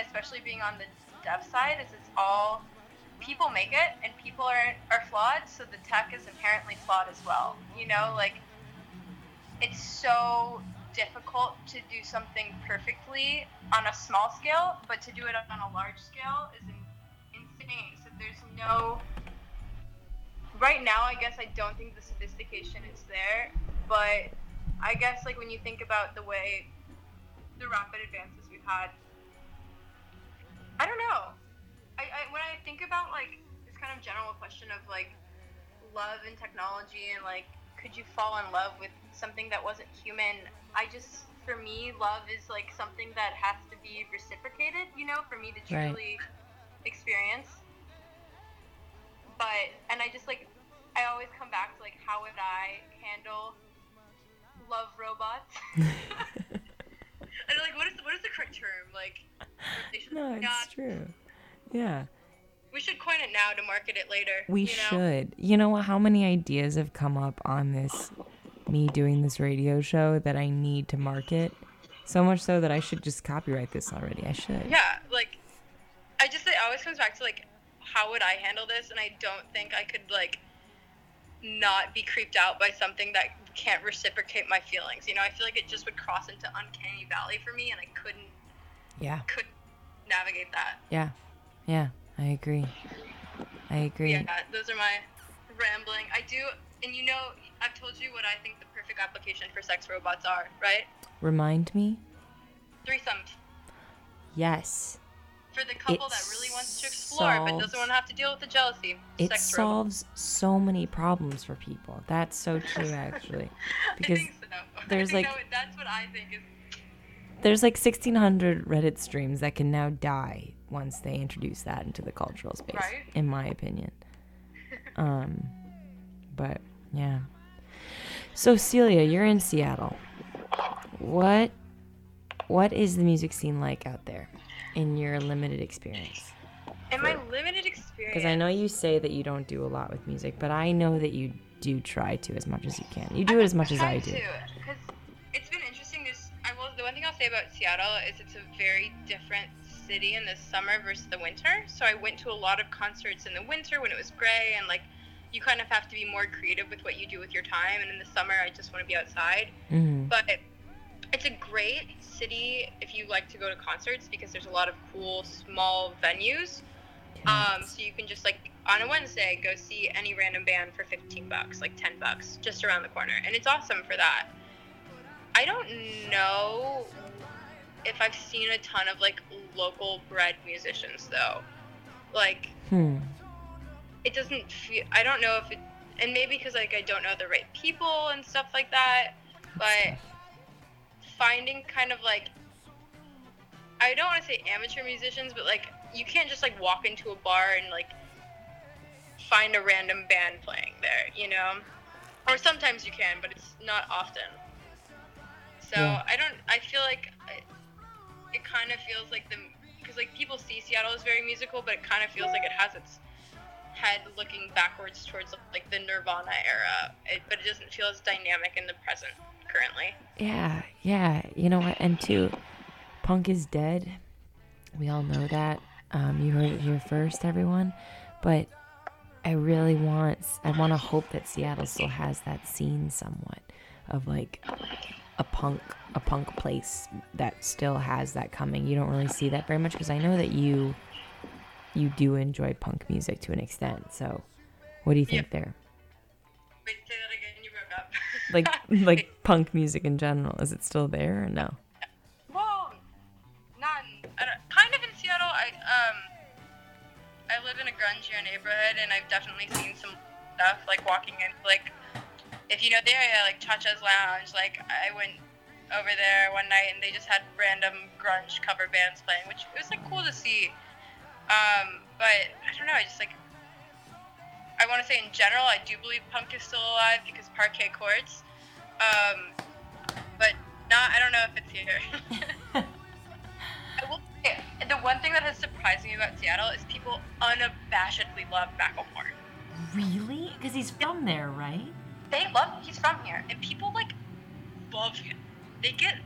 especially 0.00 0.40
being 0.44 0.62
on 0.62 0.74
the 0.78 0.84
dev 1.24 1.44
side, 1.50 1.78
is 1.84 1.92
it's 1.92 2.10
all 2.16 2.62
people 3.20 3.48
make 3.50 3.72
it 3.72 3.96
and 4.04 4.12
people 4.22 4.44
are 4.44 4.74
are 4.90 5.02
flawed, 5.10 5.42
so 5.46 5.64
the 5.64 5.78
tech 5.88 6.12
is 6.14 6.26
inherently 6.26 6.76
flawed 6.86 7.06
as 7.10 7.20
well. 7.26 7.56
You 7.78 7.86
know, 7.88 8.12
like 8.16 8.34
it's 9.60 9.82
so 9.82 10.62
difficult 10.94 11.56
to 11.68 11.78
do 11.90 12.02
something 12.02 12.54
perfectly 12.66 13.46
on 13.72 13.86
a 13.86 13.94
small 13.94 14.32
scale, 14.38 14.76
but 14.88 15.00
to 15.02 15.12
do 15.12 15.26
it 15.26 15.34
on 15.50 15.58
a 15.58 15.74
large 15.74 15.98
scale 15.98 16.50
is 16.56 16.66
insane. 17.32 17.96
So 18.02 18.10
there's 18.18 18.40
no 18.56 19.00
right 20.60 20.84
now 20.84 21.02
I 21.02 21.14
guess 21.14 21.34
I 21.38 21.48
don't 21.56 21.76
think 21.76 21.96
the 21.96 22.02
sophistication 22.02 22.82
is 22.92 23.02
there, 23.08 23.50
but 23.88 24.30
I 24.82 24.94
guess 24.94 25.24
like 25.24 25.38
when 25.38 25.50
you 25.50 25.58
think 25.58 25.82
about 25.82 26.14
the 26.14 26.22
way 26.22 26.66
the 27.58 27.68
rapid 27.68 28.00
advances 28.06 28.46
we've 28.50 28.64
had, 28.64 28.90
I 30.78 30.86
don't 30.86 30.98
know. 30.98 31.32
I, 31.98 32.04
I 32.04 32.20
when 32.32 32.42
I 32.42 32.58
think 32.64 32.82
about 32.86 33.10
like 33.10 33.38
this 33.66 33.76
kind 33.80 33.92
of 33.96 34.02
general 34.04 34.34
question 34.38 34.68
of 34.70 34.80
like 34.88 35.14
love 35.94 36.20
and 36.26 36.36
technology 36.38 37.12
and 37.14 37.24
like 37.24 37.46
could 37.80 37.96
you 37.96 38.04
fall 38.14 38.38
in 38.38 38.46
love 38.52 38.72
with 38.78 38.94
something 39.12 39.48
that 39.50 39.62
wasn't 39.62 39.88
human? 40.02 40.36
I 40.74 40.86
just 40.92 41.24
for 41.44 41.56
me 41.56 41.92
love 42.00 42.22
is 42.30 42.48
like 42.48 42.70
something 42.76 43.08
that 43.14 43.32
has 43.34 43.56
to 43.70 43.76
be 43.82 44.06
reciprocated, 44.12 44.88
you 44.96 45.06
know, 45.06 45.20
for 45.28 45.36
me 45.38 45.52
to 45.52 45.74
Right. 45.74 45.88
truly 45.90 46.18
experience. 46.84 47.48
But 49.38 49.74
and 49.90 50.00
I 50.00 50.08
just 50.12 50.26
like 50.28 50.46
I 50.96 51.04
always 51.04 51.28
come 51.38 51.50
back 51.50 51.76
to 51.76 51.82
like 51.82 51.96
how 52.04 52.20
would 52.22 52.36
I 52.38 52.80
handle 53.02 53.54
love 54.70 54.88
robots? 54.98 55.54
and 55.76 57.58
like 57.58 57.74
what 57.76 57.86
is, 57.88 57.96
the, 57.96 58.02
what 58.02 58.14
is 58.14 58.22
the 58.22 58.28
correct 58.36 58.54
term? 58.54 58.92
Like 58.94 59.18
No, 60.12 60.34
it's 60.40 60.72
true. 60.72 61.08
Yeah. 61.72 62.04
we 62.72 62.80
should 62.80 62.98
coin 62.98 63.16
it 63.22 63.30
now 63.32 63.52
to 63.56 63.62
market 63.66 63.96
it 63.96 64.10
later. 64.10 64.44
We 64.48 64.62
you 64.62 64.66
know? 64.68 64.72
should. 64.90 65.34
You 65.36 65.56
know? 65.56 65.74
How 65.76 65.98
many 65.98 66.24
ideas 66.24 66.76
have 66.76 66.92
come 66.92 67.16
up 67.16 67.40
on 67.44 67.72
this, 67.72 68.10
me 68.72 68.88
doing 68.88 69.22
this 69.22 69.38
radio 69.38 69.80
show 69.80 70.18
that 70.20 70.34
I 70.36 70.48
need 70.48 70.88
to 70.88 70.96
market? 70.96 71.52
So 72.04 72.24
much 72.24 72.40
so 72.40 72.60
that 72.60 72.72
I 72.72 72.80
should 72.80 73.02
just 73.02 73.22
copyright 73.22 73.70
this 73.70 73.92
already. 73.92 74.24
I 74.26 74.32
should. 74.32 74.66
Yeah, 74.68 74.98
like 75.12 75.36
I 76.20 76.26
just 76.26 76.46
it 76.46 76.54
always 76.64 76.82
comes 76.82 76.98
back 76.98 77.16
to 77.18 77.22
like 77.22 77.46
how 77.78 78.10
would 78.10 78.22
I 78.22 78.32
handle 78.42 78.66
this 78.66 78.90
and 78.90 78.98
I 78.98 79.14
don't 79.20 79.44
think 79.52 79.72
I 79.74 79.84
could 79.84 80.10
like 80.10 80.38
not 81.42 81.92
be 81.94 82.02
creeped 82.02 82.36
out 82.36 82.58
by 82.58 82.70
something 82.70 83.12
that 83.12 83.26
can't 83.54 83.82
reciprocate 83.84 84.44
my 84.48 84.60
feelings. 84.60 85.06
You 85.06 85.14
know, 85.14 85.22
I 85.22 85.30
feel 85.30 85.44
like 85.46 85.56
it 85.58 85.68
just 85.68 85.84
would 85.84 85.96
cross 85.96 86.28
into 86.28 86.46
uncanny 86.48 87.06
valley 87.08 87.38
for 87.44 87.54
me 87.54 87.70
and 87.70 87.80
I 87.80 87.86
couldn't 88.00 88.30
Yeah. 89.00 89.20
could 89.26 89.46
navigate 90.08 90.50
that. 90.52 90.78
Yeah. 90.90 91.10
Yeah. 91.66 91.88
I 92.18 92.24
agree. 92.26 92.66
I 93.70 93.76
agree. 93.78 94.12
Yeah, 94.12 94.24
those 94.52 94.68
are 94.70 94.76
my 94.76 94.98
rambling. 95.58 96.04
I 96.12 96.20
do 96.28 96.36
and 96.84 96.94
you 96.94 97.04
know, 97.04 97.32
I've 97.60 97.74
told 97.78 97.92
you 97.98 98.12
what 98.12 98.24
I 98.24 98.40
think 98.42 98.58
the 98.60 98.66
perfect 98.74 98.98
application 99.00 99.46
for 99.54 99.62
sex 99.62 99.88
robots 99.88 100.24
are, 100.24 100.48
right? 100.62 100.84
Remind 101.20 101.74
me? 101.74 101.98
Threesomes. 102.86 103.30
Yes. 104.34 104.98
For 105.52 105.64
the 105.64 105.74
couple 105.74 106.06
It 106.06 106.10
that 106.10 106.26
really 106.30 106.48
wants 106.52 106.80
to 106.80 106.86
explore 106.86 107.38
but 107.44 107.58
doesn't 107.60 107.78
want 107.78 107.90
to 107.90 107.94
have 107.94 108.06
to 108.06 108.14
deal 108.14 108.30
with 108.32 108.40
the 108.40 108.46
jealousy. 108.46 108.96
It 109.18 109.28
sex 109.28 109.56
robots. 109.58 109.96
solves 109.98 110.04
so 110.14 110.58
many 110.58 110.86
problems 110.86 111.44
for 111.44 111.54
people. 111.56 112.02
That's 112.06 112.36
so 112.36 112.58
true, 112.58 112.88
actually. 112.92 113.50
Because 113.98 114.20
so. 114.20 114.26
there's, 114.88 115.12
like- 115.12 115.26
that- 115.26 115.36
that's 115.50 115.76
what 115.76 115.86
I 115.86 116.06
think 116.12 116.28
is. 116.32 116.40
there's 117.42 117.62
like 117.62 117.74
1,600 117.76 118.64
Reddit 118.66 118.96
streams 118.98 119.40
that 119.40 119.54
can 119.54 119.70
now 119.70 119.90
die 119.90 120.54
once 120.70 121.00
they 121.00 121.14
introduce 121.16 121.62
that 121.62 121.84
into 121.84 122.00
the 122.00 122.12
cultural 122.12 122.56
space, 122.56 122.74
Right. 122.80 123.02
in 123.14 123.26
my 123.26 123.46
opinion. 123.46 123.90
Um, 124.96 125.48
but 126.36 126.60
yeah. 126.92 127.20
So 128.34 128.56
Celia, 128.56 129.02
you're 129.02 129.24
in 129.24 129.40
Seattle. 129.40 129.96
What 130.98 131.50
what 132.48 132.72
is 132.72 132.96
the 132.96 133.04
music 133.04 133.32
scene 133.32 133.60
like 133.60 133.86
out 133.86 134.04
there 134.04 134.28
in 134.74 134.96
your 134.96 135.20
limited 135.20 135.60
experience? 135.60 136.32
In 136.90 137.00
my 137.00 137.16
limited 137.30 137.64
experience, 137.64 138.14
Because 138.14 138.26
I 138.26 138.34
know 138.34 138.48
you 138.48 138.68
say 138.68 138.98
that 138.98 139.10
you 139.10 139.22
don't 139.22 139.48
do 139.48 139.64
a 139.64 139.66
lot 139.68 139.90
with 139.90 140.06
music, 140.06 140.34
but 140.38 140.50
I 140.50 140.72
know 140.72 140.98
that 140.98 141.12
you 141.12 141.32
do 141.62 141.80
try 141.80 142.16
to 142.16 142.34
as 142.34 142.46
much 142.46 142.66
as 142.66 142.78
you 142.78 142.84
can. 142.90 143.10
You 143.14 143.24
do 143.24 143.40
it 143.40 143.44
as 143.44 143.54
much 143.54 143.72
as 143.72 143.80
I 143.80 143.98
do. 143.98 144.10
Because 144.10 144.76
it's 145.32 145.48
been 145.48 145.60
interesting. 145.66 146.04
This, 146.04 146.30
I 146.44 146.52
will. 146.52 146.68
The 146.76 146.82
one 146.82 146.92
thing 146.92 147.04
I'll 147.06 147.14
say 147.14 147.26
about 147.26 147.44
Seattle 147.52 147.96
is 148.06 148.20
it's 148.20 148.34
a 148.34 148.58
very 148.58 148.92
different 149.06 149.48
city 149.86 150.14
in 150.14 150.26
the 150.26 150.36
summer 150.36 150.82
versus 150.84 151.06
the 151.10 151.18
winter. 151.18 151.64
So 151.66 151.86
I 151.86 151.94
went 151.94 152.18
to 152.18 152.30
a 152.30 152.34
lot 152.34 152.60
of 152.60 152.70
concerts 152.70 153.24
in 153.24 153.32
the 153.32 153.42
winter 153.42 153.80
when 153.80 153.90
it 153.90 153.96
was 153.96 154.12
gray, 154.18 154.54
and 154.58 154.68
like 154.68 154.82
you 155.32 155.40
kind 155.40 155.60
of 155.60 155.66
have 155.68 155.88
to 155.88 155.94
be 155.94 156.04
more 156.10 156.24
creative 156.26 156.68
with 156.70 156.84
what 156.84 156.98
you 156.98 157.06
do 157.06 157.18
with 157.18 157.32
your 157.32 157.42
time. 157.42 157.80
And 157.80 157.90
in 157.90 157.98
the 157.98 158.04
summer, 158.04 158.34
I 158.44 158.50
just 158.50 158.72
want 158.72 158.84
to 158.84 158.86
be 158.86 158.96
outside. 158.96 159.48
hmm 159.68 160.04
But 160.08 160.24
it's 161.12 161.24
a 161.26 161.36
great 161.40 161.86
city 162.00 162.66
if 162.80 162.94
you 162.94 163.06
like 163.08 163.28
to 163.30 163.38
go 163.38 163.48
to 163.48 163.56
concerts 163.56 164.08
because 164.10 164.32
there's 164.32 164.46
a 164.46 164.50
lot 164.50 164.68
of 164.68 164.74
cool 164.92 165.24
small 165.24 165.94
venues. 166.02 166.62
Um, 167.26 167.62
so 167.66 167.82
you 167.82 167.92
can 167.92 168.06
just 168.08 168.24
like 168.24 168.50
on 168.66 168.82
a 168.82 168.88
Wednesday 168.88 169.40
go 169.42 169.50
see 169.54 169.90
any 169.94 170.14
random 170.14 170.44
band 170.44 170.72
for 170.74 170.84
15 170.84 171.28
bucks, 171.28 171.60
like 171.60 171.72
10 171.76 171.92
bucks, 172.00 172.38
just 172.42 172.64
around 172.64 172.82
the 172.82 172.88
corner, 172.88 173.12
and 173.26 173.34
it's 173.34 173.46
awesome 173.46 173.82
for 173.88 173.96
that. 173.96 174.26
I 175.34 175.44
don't 175.44 175.68
know 176.10 176.86
if 177.84 178.00
I've 178.00 178.14
seen 178.14 178.50
a 178.50 178.58
ton 178.58 178.88
of 178.88 179.00
like 179.00 179.22
local 179.56 180.00
bred 180.08 180.34
musicians 180.44 181.08
though. 181.10 181.42
Like 182.14 182.48
Hmm. 182.70 182.98
It 184.04 184.14
doesn't 184.14 184.50
feel. 184.50 184.84
I 184.92 185.02
don't 185.02 185.20
know 185.20 185.38
if 185.44 185.50
it, 185.50 185.58
and 186.00 186.12
maybe 186.12 186.36
because 186.38 186.54
like 186.54 186.74
I 186.76 186.82
don't 186.82 187.02
know 187.02 187.14
the 187.18 187.28
right 187.28 187.44
people 187.54 188.08
and 188.12 188.24
stuff 188.24 188.46
like 188.54 188.70
that. 188.70 189.14
But 189.58 189.98
finding 191.18 191.62
kind 191.68 191.92
of 191.92 192.02
like 192.02 192.28
I 193.80 193.94
don't 193.94 194.06
want 194.06 194.22
to 194.22 194.26
say 194.26 194.42
amateur 194.52 194.84
musicians, 194.84 195.32
but 195.34 195.44
like 195.44 195.66
you 195.94 196.04
can't 196.04 196.28
just 196.28 196.42
like 196.42 196.60
walk 196.60 196.86
into 196.86 197.10
a 197.10 197.16
bar 197.16 197.56
and 197.60 197.70
like 197.70 197.90
find 199.28 199.54
a 199.54 199.60
random 199.60 200.04
band 200.08 200.40
playing 200.42 200.72
there, 200.80 201.06
you 201.14 201.28
know? 201.28 201.58
Or 202.28 202.38
sometimes 202.38 202.86
you 202.86 202.92
can, 202.92 203.16
but 203.20 203.32
it's 203.32 203.54
not 203.64 203.84
often. 203.90 204.22
So 205.60 205.80
Yeah. 205.80 206.02
I 206.06 206.16
don't. 206.16 206.34
I 206.48 206.58
feel 206.58 206.80
like 206.80 207.08
I- 207.28 207.42
it 208.34 208.44
kind 208.44 208.72
of 208.72 208.80
feels 208.80 209.10
like 209.10 209.28
the 209.30 209.36
because 209.80 209.96
like 209.96 210.14
people 210.14 210.38
see 210.38 210.60
Seattle 210.60 210.92
as 210.92 211.02
very 211.02 211.22
musical, 211.22 211.62
but 211.62 211.74
it 211.74 211.82
kind 211.82 212.04
of 212.04 212.10
feels 212.10 212.30
like 212.30 212.44
it 212.44 212.52
has 212.52 212.74
its 212.74 212.98
head 213.72 214.00
looking 214.16 214.50
backwards 214.54 215.04
towards 215.04 215.34
like 215.52 215.70
the 215.70 215.78
Nirvana 215.78 216.30
era, 216.46 216.94
it, 217.06 217.22
but 217.28 217.38
it 217.40 217.46
doesn't 217.46 217.72
feel 217.72 217.86
as 217.86 218.00
dynamic 218.00 218.52
in 218.56 218.66
the 218.66 218.74
present 218.84 219.12
currently. 219.52 219.94
Yeah, 220.18 220.62
yeah. 220.82 221.22
You 221.34 221.50
know 221.50 221.60
what? 221.60 221.76
And 221.80 222.00
two, 222.00 222.30
punk 223.02 223.28
is 223.28 223.46
dead. 223.46 223.90
We 224.78 224.88
all 224.88 225.02
know 225.02 225.26
that. 225.28 225.60
Um, 225.92 226.24
you 226.24 226.32
heard 226.32 226.52
it 226.52 226.60
here 226.60 226.80
first, 226.88 227.24
everyone. 227.24 227.72
But 228.22 228.46
I 229.24 229.32
really 229.32 229.74
want, 229.74 230.18
I 230.44 230.50
want 230.52 230.72
to 230.72 230.76
hope 230.76 231.10
that 231.10 231.28
Seattle 231.28 231.66
still 231.66 231.88
has 231.88 232.20
that 232.20 232.46
scene 232.48 232.90
somewhat 232.90 233.40
of 233.88 234.06
like 234.06 234.44
a 235.18 235.24
punk, 235.24 235.60
a 235.94 236.00
punk 236.00 236.34
place 236.36 236.88
that 237.14 237.44
still 237.44 237.76
has 237.76 238.14
that 238.14 238.32
coming. 238.32 238.66
You 238.66 238.76
don't 238.76 238.88
really 238.88 239.08
see 239.08 239.28
that 239.28 239.46
very 239.46 239.58
much 239.58 239.72
because 239.72 239.90
I 239.90 239.98
know 239.98 240.16
that 240.16 240.32
you, 240.32 240.74
you 241.74 241.92
do 241.96 242.14
enjoy 242.16 242.54
punk 242.60 242.84
music 242.88 243.20
to 243.22 243.32
an 243.32 243.38
extent. 243.38 243.92
So, 243.92 244.22
what 244.84 244.94
do 244.94 245.00
you 245.00 245.06
think 245.06 245.30
there? 245.30 245.54
Wait, 246.66 246.76
say 246.88 246.94
that 247.00 247.12
again. 247.16 247.42
You 247.42 247.50
broke 247.50 247.78
up. 247.78 247.90
Like, 248.32 248.48
like 248.86 249.22
punk 249.24 249.52
music 249.52 249.84
in 249.84 249.98
general, 249.98 250.36
is 250.40 250.52
it 250.52 250.64
still 250.64 250.88
there 250.88 251.24
or 251.24 251.28
no? 251.28 251.52
Well, 252.32 252.72
not 253.60 253.84
I 254.18 254.24
kind 254.48 254.74
of 254.74 254.80
in 254.82 254.94
Seattle. 254.96 255.28
I 255.28 255.48
um, 255.60 255.96
I 257.28 257.44
live 257.44 257.58
in 257.60 257.68
a 257.68 257.74
grungier 257.76 258.22
neighborhood, 258.24 258.76
and 258.80 258.92
I've 258.92 259.08
definitely 259.08 259.48
seen 259.56 259.74
some 259.76 259.96
stuff 260.36 260.60
like 260.68 260.86
walking 260.88 261.14
in. 261.14 261.32
Like, 261.44 261.72
if 262.50 262.62
you 262.62 262.70
know 262.70 262.80
the 262.84 262.94
area, 262.94 263.20
like 263.24 263.40
Chacha's 263.40 263.80
Lounge. 263.82 264.32
Like, 264.34 264.60
I 264.68 264.94
went 264.94 265.16
over 265.72 265.88
there 265.96 266.32
one 266.32 266.48
night, 266.48 266.72
and 266.72 266.82
they 266.82 266.90
just 266.92 267.08
had 267.08 267.22
random 267.38 267.88
grunge 267.96 268.40
cover 268.40 268.68
bands 268.72 269.02
playing, 269.04 269.24
which 269.28 269.44
it 269.48 269.56
was 269.56 269.68
like 269.70 269.82
cool 269.88 270.04
to 270.04 270.12
see. 270.12 270.52
Um, 271.30 271.80
but 271.98 272.30
I 272.42 272.56
don't 272.56 272.66
know. 272.66 272.74
I 272.74 272.82
just 272.82 272.98
like. 272.98 273.10
I 274.60 274.66
want 274.66 274.80
to 274.80 274.86
say 274.86 274.98
in 275.04 275.10
general, 275.12 275.42
I 275.42 275.58
do 275.66 275.74
believe 275.82 276.02
punk 276.10 276.34
is 276.34 276.42
still 276.42 276.60
alive 276.60 277.00
because 277.06 277.28
Parquet 277.34 277.72
Courts. 277.76 278.22
Um, 278.78 279.32
but 280.18 280.34
not. 280.70 280.90
I 280.94 280.98
don't 280.98 281.12
know 281.12 281.24
if 281.26 281.36
it's 281.36 281.52
here. 281.52 281.80
I 283.82 283.90
will 283.90 284.00
say, 284.24 284.38
the 284.68 284.76
one 284.76 285.00
thing 285.00 285.12
that 285.12 285.22
has 285.22 285.36
surprised 285.36 285.84
me 285.84 285.94
about 285.94 286.18
Seattle 286.18 286.50
is 286.50 286.64
people 286.68 287.00
unabashedly 287.20 288.30
love 288.30 288.48
Macklemore. 288.58 289.10
Really? 289.74 290.32
Because 290.38 290.54
he's 290.54 290.70
from 290.70 291.04
there, 291.04 291.30
right? 291.30 291.66
They 292.10 292.26
love 292.34 292.50
he's 292.62 292.78
from 292.78 292.96
here, 293.04 293.24
and 293.30 293.40
people 293.40 293.72
like 293.74 293.92
love 294.72 294.96
him. 294.96 295.16
They 295.62 295.72
get 295.72 295.96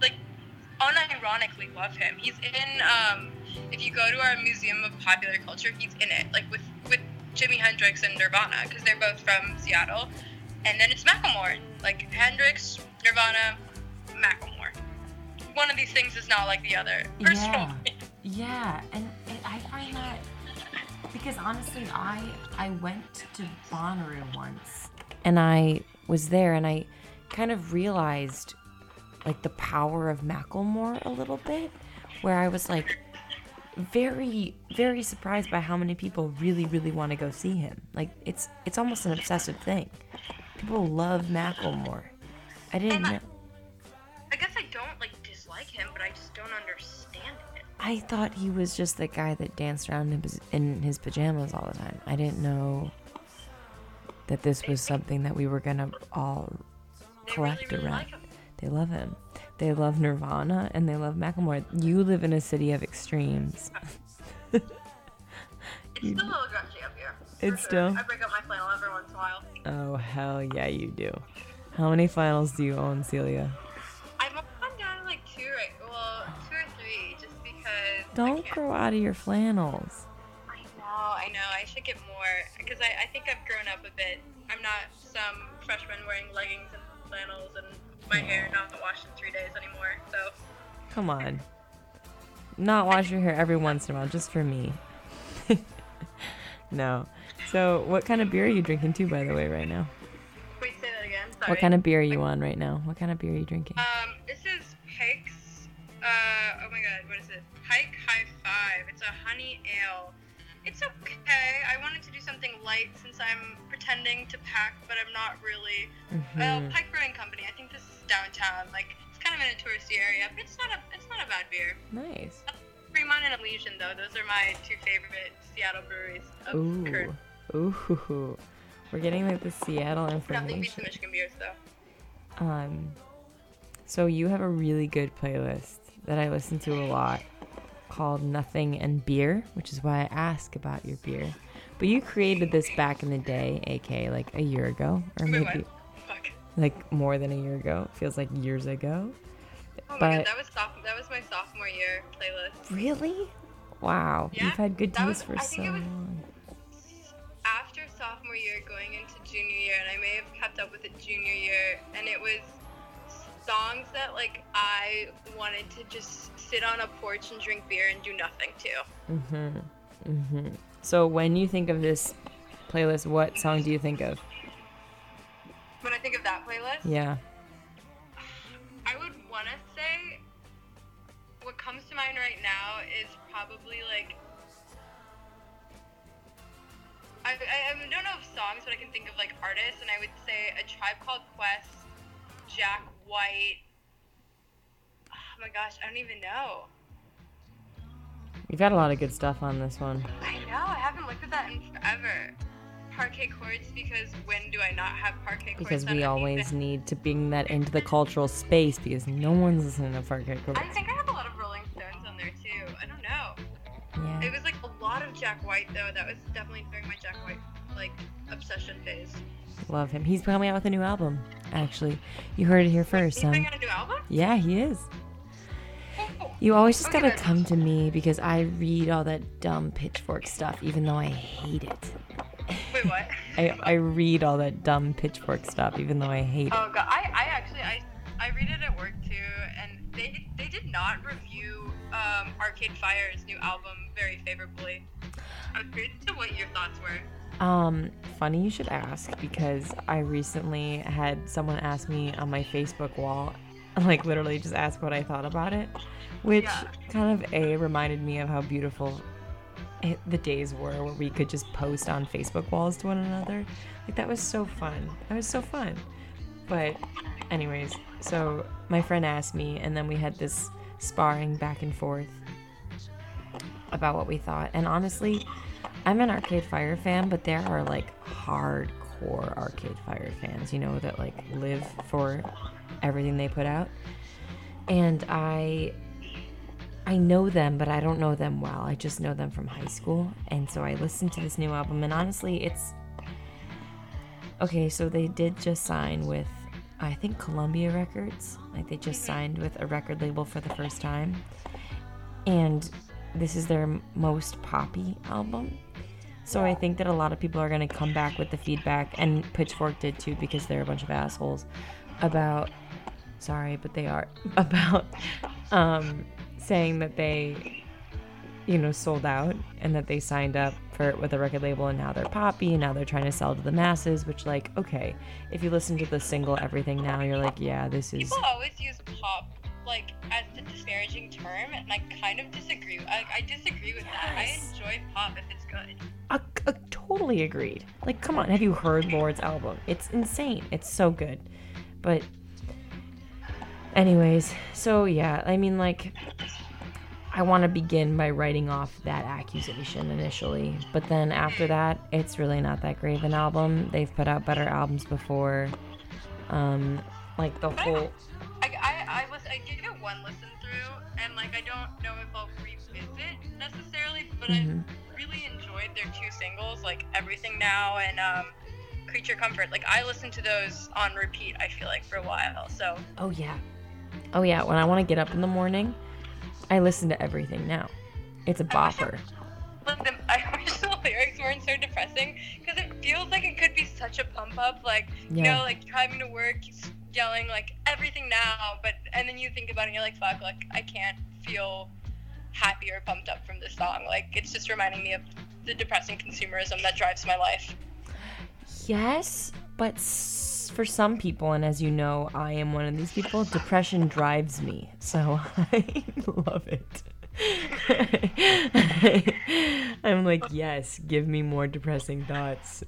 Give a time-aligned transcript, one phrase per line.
[0.00, 0.14] like
[0.80, 2.16] unironically love him.
[2.18, 3.30] He's in um
[3.72, 7.00] if you go to our Museum of Popular Culture, he's in it like with with
[7.34, 10.08] Jimi Hendrix and Nirvana because they're both from Seattle.
[10.64, 13.56] And then it's Macklemore, like Hendrix, Nirvana,
[14.08, 14.74] Macklemore.
[15.54, 17.04] One of these things is not like the other.
[17.20, 17.94] Personally.
[18.22, 20.18] Yeah, and it, I find that
[21.12, 24.88] because honestly, I I went to Bonnaroo once,
[25.24, 26.86] and I was there, and I
[27.30, 28.54] kind of realized
[29.24, 31.70] like the power of Macklemore a little bit,
[32.22, 32.98] where I was like
[33.76, 37.80] very very surprised by how many people really really want to go see him.
[37.94, 39.90] Like it's it's almost an obsessive thing.
[40.58, 42.02] People love Macklemore.
[42.72, 43.18] I didn't I- know.
[44.32, 47.62] I guess I don't like dislike him, but I just don't understand it.
[47.78, 51.52] I thought he was just the guy that danced around in his, in his pajamas
[51.54, 52.00] all the time.
[52.06, 52.90] I didn't know
[54.26, 56.52] that this was something that we were gonna all
[57.26, 58.10] collect really, really around.
[58.12, 58.20] like.
[58.56, 59.14] They love him.
[59.58, 61.64] They love Nirvana and they love Macklemore.
[61.82, 63.70] You live in a city of extremes.
[66.02, 67.14] It's still a little grungy up here.
[67.40, 67.68] It's sure.
[67.68, 69.42] still- I break up my flannel every once in a while.
[69.64, 71.10] Oh hell yeah, you do.
[71.72, 73.50] How many flannels do you own, Celia?
[74.20, 78.04] I'm up and down like two right, well, two or three, just because.
[78.14, 80.04] Don't grow out of your flannels.
[80.48, 81.48] I know, I know.
[81.54, 84.20] I should get more because I, I think I've grown up a bit.
[84.50, 87.66] I'm not some freshman wearing leggings and flannels and
[88.10, 89.96] my hair not washed in three days anymore.
[90.10, 90.18] So
[90.90, 91.40] Come on.
[92.58, 94.72] Not wash your hair every once in a while, just for me.
[96.70, 97.06] no.
[97.50, 99.86] So, what kind of beer are you drinking too, by the way, right now?
[100.60, 101.28] wait, say that again.
[101.38, 101.50] Sorry.
[101.50, 102.80] What kind of beer are you on right now?
[102.84, 103.76] What kind of beer are you drinking?
[103.78, 105.68] Um, this is Pike's.
[106.02, 107.42] Uh, oh my God, what is it?
[107.68, 108.86] Pike High Five.
[108.88, 110.12] It's a honey ale.
[110.64, 111.62] It's okay.
[111.68, 115.88] I wanted to do something light since I'm pretending to pack, but I'm not really.
[116.36, 116.72] Well, Mhm.
[116.72, 117.44] Pike Brewing Company.
[117.46, 118.66] I think this is downtown.
[118.72, 121.28] Like it's kind of in a touristy area, but it's not a it's not a
[121.28, 121.76] bad beer.
[121.92, 122.42] Nice.
[122.92, 126.84] Fremont and Elysian though, those are my two favorite Seattle breweries of Ooh.
[126.84, 127.14] current.
[127.54, 128.38] Ooh.
[128.92, 130.82] We're getting like the Seattle Nothing beats the information.
[130.84, 132.44] Michigan beers though.
[132.44, 132.92] Um,
[133.86, 137.22] so you have a really good playlist that I listen to a lot
[137.88, 141.34] called Nothing and Beer, which is why I ask about your beer.
[141.78, 145.64] But you created this back in the day, aka like a year ago, or maybe.
[146.56, 147.88] Like more than a year ago.
[147.94, 149.10] Feels like years ago.
[149.88, 152.74] Oh my But- god, that was soph- that was my sophomore year playlist.
[152.74, 153.28] Really?
[153.80, 156.22] Wow, Yeah, you've had good taste for I so think it was- long.
[157.44, 160.98] after sophomore year going into junior year and i may have kept up with it
[160.98, 162.40] junior year and it was
[163.46, 168.02] songs that like i wanted to just sit on a porch and drink beer and
[168.02, 169.62] do nothing to Mhm.
[170.08, 170.56] Mhm.
[170.82, 172.14] So when you think of this
[172.68, 174.18] playlist, what song do you think of?
[176.46, 177.16] Playlist Yeah.
[178.86, 180.20] i would want to say
[181.42, 184.16] what comes to mind right now is probably like
[187.24, 189.90] I, I, I don't know of songs, but I can think of like artists, and
[189.90, 191.74] I would say a tribe called Quest,
[192.46, 193.66] Jack White.
[195.10, 196.66] Oh my gosh, I don't even know.
[198.48, 200.04] You've got a lot of good stuff on this one.
[200.22, 202.32] I know, I haven't looked at that in forever.
[202.96, 205.58] Parquet courts, because when do I not have parquet courts?
[205.58, 206.58] Because we always season?
[206.58, 210.58] need to bring that into the cultural space because no one's listening to Parquet Courts.
[210.60, 212.74] I think I have a lot of Rolling Stones on there too.
[212.82, 214.02] I don't know.
[214.02, 214.26] Yeah.
[214.28, 215.90] It was like a lot of Jack White though.
[215.94, 217.38] That was definitely during my Jack White
[217.76, 217.92] like
[218.30, 219.12] obsession phase.
[219.68, 220.04] Love him.
[220.04, 221.18] He's coming out with a new album,
[221.52, 221.98] actually.
[222.36, 223.16] You heard it here first.
[223.18, 223.96] He's Um, out a new album?
[224.08, 224.78] yeah, he is.
[225.98, 229.70] Oh, You always just Okay, gotta come to me because I read all that dumb
[229.72, 231.92] pitchfork stuff, even though I hate it.
[232.74, 233.08] Wait, what?
[233.38, 236.52] I, I read all that dumb pitchfork stuff, even though I hate it.
[236.54, 237.80] Oh god, I, I actually I
[238.18, 239.12] I read it at work too,
[239.60, 244.86] and they they did not review um, Arcade Fire's new album very favorably.
[245.54, 247.44] I was curious to what your thoughts were.
[247.44, 252.96] Um, funny you should ask because I recently had someone ask me on my Facebook
[252.96, 253.34] wall,
[253.82, 255.68] like literally just ask what I thought about it,
[256.22, 256.64] which Yeah.
[256.88, 259.00] kind of a reminded me of how beautiful
[260.06, 263.44] the days were where we could just post on Facebook walls to one another.
[263.86, 264.88] Like that was so fun.
[265.08, 265.74] That was so fun.
[266.48, 266.76] But,
[267.30, 272.06] anyways, so my friend asked me, and then we had this sparring back and forth
[273.72, 274.50] about what we thought.
[274.54, 275.26] And honestly,
[275.84, 280.78] I'm an Arcade Fire fan, but there are like hardcore Arcade Fire fans, you know,
[280.78, 282.22] that like live for
[282.82, 283.68] everything they put out.
[284.68, 285.72] And I
[286.86, 288.60] I know them, but I don't know them well.
[288.60, 290.08] I just know them from high school.
[290.28, 292.74] And so I listened to this new album, and honestly, it's.
[294.40, 296.28] Okay, so they did just sign with,
[296.78, 298.38] I think, Columbia Records.
[298.54, 301.16] Like, they just signed with a record label for the first time.
[302.26, 302.70] And
[303.16, 305.58] this is their most poppy album.
[306.24, 308.36] So I think that a lot of people are going to come back with the
[308.36, 311.46] feedback, and Pitchfork did too, because they're a bunch of assholes,
[312.02, 312.50] about.
[313.18, 314.06] Sorry, but they are.
[314.36, 314.84] About
[315.50, 316.04] um,
[316.38, 317.64] saying that they,
[318.46, 321.68] you know, sold out and that they signed up for it with a record label
[321.68, 324.06] and now they're poppy and now they're trying to sell to the masses.
[324.06, 324.94] Which, like, okay,
[325.32, 328.04] if you listen to the single Everything Now, you're like, yeah, this is.
[328.04, 329.30] People always use pop
[329.66, 332.78] like as the disparaging term, and I kind of disagree.
[332.88, 334.14] I, I disagree with that.
[334.16, 335.76] I enjoy pop if it's good.
[336.10, 337.64] Uh, uh, totally agreed.
[337.84, 339.58] Like, come on, have you heard Lorde's album?
[339.66, 340.44] It's insane.
[340.52, 341.18] It's so good.
[341.82, 342.02] But,
[343.76, 345.92] anyways, so yeah, I mean, like,
[347.12, 350.56] I want to begin by writing off that accusation initially.
[350.72, 353.68] But then after that, it's really not that great of an album.
[353.72, 355.48] They've put out better albums before.
[356.30, 356.80] Um,
[357.18, 357.92] like, the whole.
[358.42, 361.94] I, I, I was I gave it one listen through, and like I don't know
[362.02, 364.64] if I'll revisit necessarily, but Mhm.
[364.68, 368.26] I really enjoyed their two singles, like Everything Now and um,
[368.86, 369.50] Creature Comfort.
[369.50, 371.36] Like I listened to those on repeat.
[371.40, 372.48] I feel like for a while.
[372.50, 373.38] So Oh, yeah.
[374.14, 374.42] Oh, yeah.
[374.42, 375.74] When I want to get up in the morning,
[376.50, 377.68] I listen to everything now.
[378.26, 378.98] It's a bopper.
[379.66, 383.64] The, I wish the lyrics weren't so depressing because it feels like it could be
[383.64, 386.36] such a pump up, like you know, like driving to work,
[386.92, 390.20] yelling like everything now, but and then you think about it, and you're like, fuck,
[390.20, 391.68] like I can't feel
[392.32, 393.84] happy or pumped up from this song.
[393.86, 395.02] Like it's just reminding me of
[395.44, 397.54] the depressing consumerism that drives my life.
[398.66, 399.78] Yes, but
[400.52, 404.42] for some people, and as you know, I am one of these people, depression drives
[404.42, 404.70] me.
[404.78, 406.82] So I love it.
[409.84, 412.62] I'm like, yes, give me more depressing thoughts.